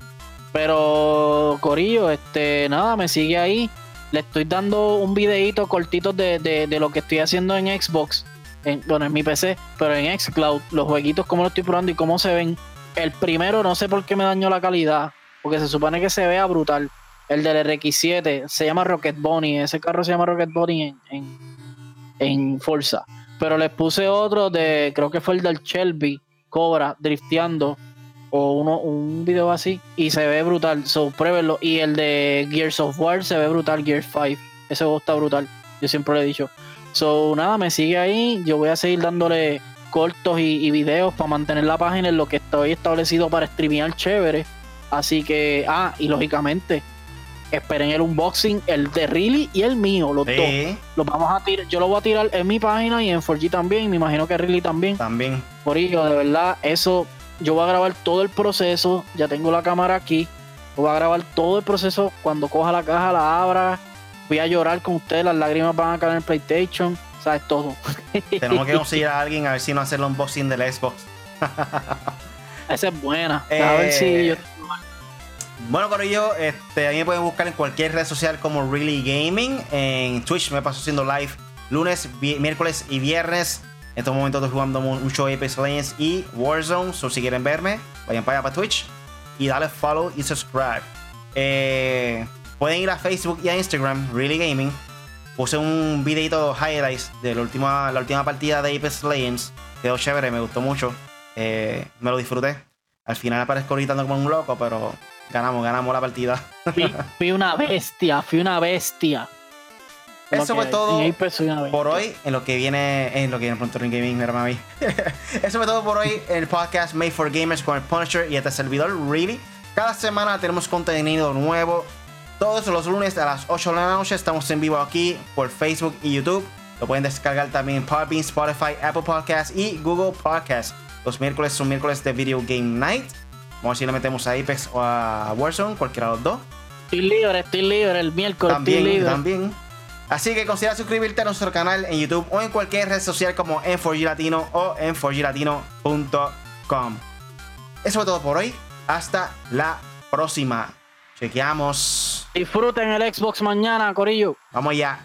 [0.51, 3.69] Pero, Corillo, este, nada, me sigue ahí.
[4.13, 8.25] Le estoy dando un videito cortito de, de, de lo que estoy haciendo en Xbox.
[8.65, 11.95] En, bueno, en mi PC, pero en Xcloud, los jueguitos, cómo lo estoy probando y
[11.95, 12.57] cómo se ven.
[12.97, 16.27] El primero, no sé por qué me dañó la calidad, porque se supone que se
[16.27, 16.91] vea brutal.
[17.29, 21.39] El del RX7 se llama Rocket Bunny, ese carro se llama Rocket Bunny en, en,
[22.21, 23.05] en Forza.
[23.39, 27.77] Pero les puse otro de, creo que fue el del Shelby, Cobra, drifteando,
[28.31, 30.87] o uno, un video así, y se ve brutal.
[30.87, 31.59] So, pruébenlo.
[31.61, 34.41] Y el de Gears of War se ve brutal, Gears 5.
[34.69, 35.49] Ese juego está brutal.
[35.81, 36.51] Yo siempre lo he dicho.
[36.93, 38.43] So, nada, me sigue ahí.
[38.45, 39.61] Yo voy a seguir dándole
[39.91, 43.95] cortos y, y videos para mantener la página en lo que estoy establecido para streamear
[43.95, 44.45] chévere.
[44.91, 46.83] Así que, ah, y lógicamente,
[47.51, 50.77] esperen el unboxing, el de Riley y el mío, los dos.
[50.97, 53.51] Los vamos a tirar, yo lo voy a tirar en mi página y en 4G
[53.51, 53.91] también.
[53.91, 54.97] Me imagino que Riley también.
[54.97, 55.43] también.
[55.65, 57.07] Por ello, de verdad, eso
[57.41, 59.05] yo voy a grabar todo el proceso.
[59.15, 60.27] Ya tengo la cámara aquí.
[60.77, 62.13] Voy a grabar todo el proceso.
[62.23, 63.79] Cuando coja la caja, la abra.
[64.29, 65.25] Voy a llorar con ustedes.
[65.25, 66.99] Las lágrimas van a caer en el PlayStation.
[67.23, 67.43] ¿Sabes?
[67.49, 67.75] Todo.
[68.31, 70.95] Tenemos que conseguir a alguien a ver si no hace el unboxing del Xbox.
[72.69, 73.45] Esa es buena.
[73.51, 74.35] a ver Eh, si yo.
[75.71, 79.61] Bueno, Corillo, este, a mí me pueden buscar en cualquier red social como Really Gaming.
[79.73, 81.33] En Twitch me paso haciendo live
[81.71, 83.63] lunes, miércoles y viernes.
[83.99, 86.93] En estos momentos estoy jugando mu- mucho Apex Legends y Warzone.
[86.93, 88.87] So, si quieren verme, vayan para allá para Twitch
[89.41, 90.83] y dale follow y subscribe.
[91.35, 92.25] Eh,
[92.61, 94.71] pueden ir a Facebook y a Instagram, Really Gaming.
[95.37, 99.53] Puse un videito highlights de la última, la última partida de Apex Legends.
[99.83, 100.95] Quedó chévere, me gustó mucho.
[101.35, 102.57] Eh, me lo disfruté.
[103.05, 104.95] Al final aparezco gritando como un loco, pero
[105.31, 106.41] ganamos, ganamos la partida.
[107.19, 108.23] Fui una bestia.
[108.23, 109.29] Fui una bestia.
[110.31, 111.01] Eso fue todo
[111.71, 114.59] por hoy en lo que viene en lo que viene pronto en gaming mira mami
[115.43, 118.37] eso fue todo por hoy en el podcast Made for Gamers con el Punisher y
[118.37, 119.41] este servidor Really.
[119.75, 121.85] Cada semana tenemos contenido nuevo.
[122.39, 125.95] Todos los lunes a las 8 de la noche estamos en vivo aquí por Facebook
[126.03, 126.45] y YouTube.
[126.81, 130.75] Lo pueden descargar también en Podbean, Spotify, Apple Podcasts y Google Podcasts.
[131.05, 133.07] Los miércoles son miércoles de Video Game Night.
[133.63, 136.39] Vamos a ver si le metemos a Apex o a Warzone cualquiera de los dos.
[136.85, 137.99] Estoy libre, estoy libre.
[138.01, 139.05] El miércoles estoy también, libre.
[139.05, 139.55] también.
[140.09, 143.63] Así que considera suscribirte a nuestro canal en YouTube o en cualquier red social como
[143.63, 146.97] en 4G Latino o en 4glatino.com.
[147.85, 148.55] Eso fue todo por hoy.
[148.87, 149.79] Hasta la
[150.11, 150.73] próxima.
[151.19, 152.27] Chequeamos.
[152.33, 154.37] Disfruten el Xbox mañana, Corillo.
[154.53, 155.01] Vamos ya.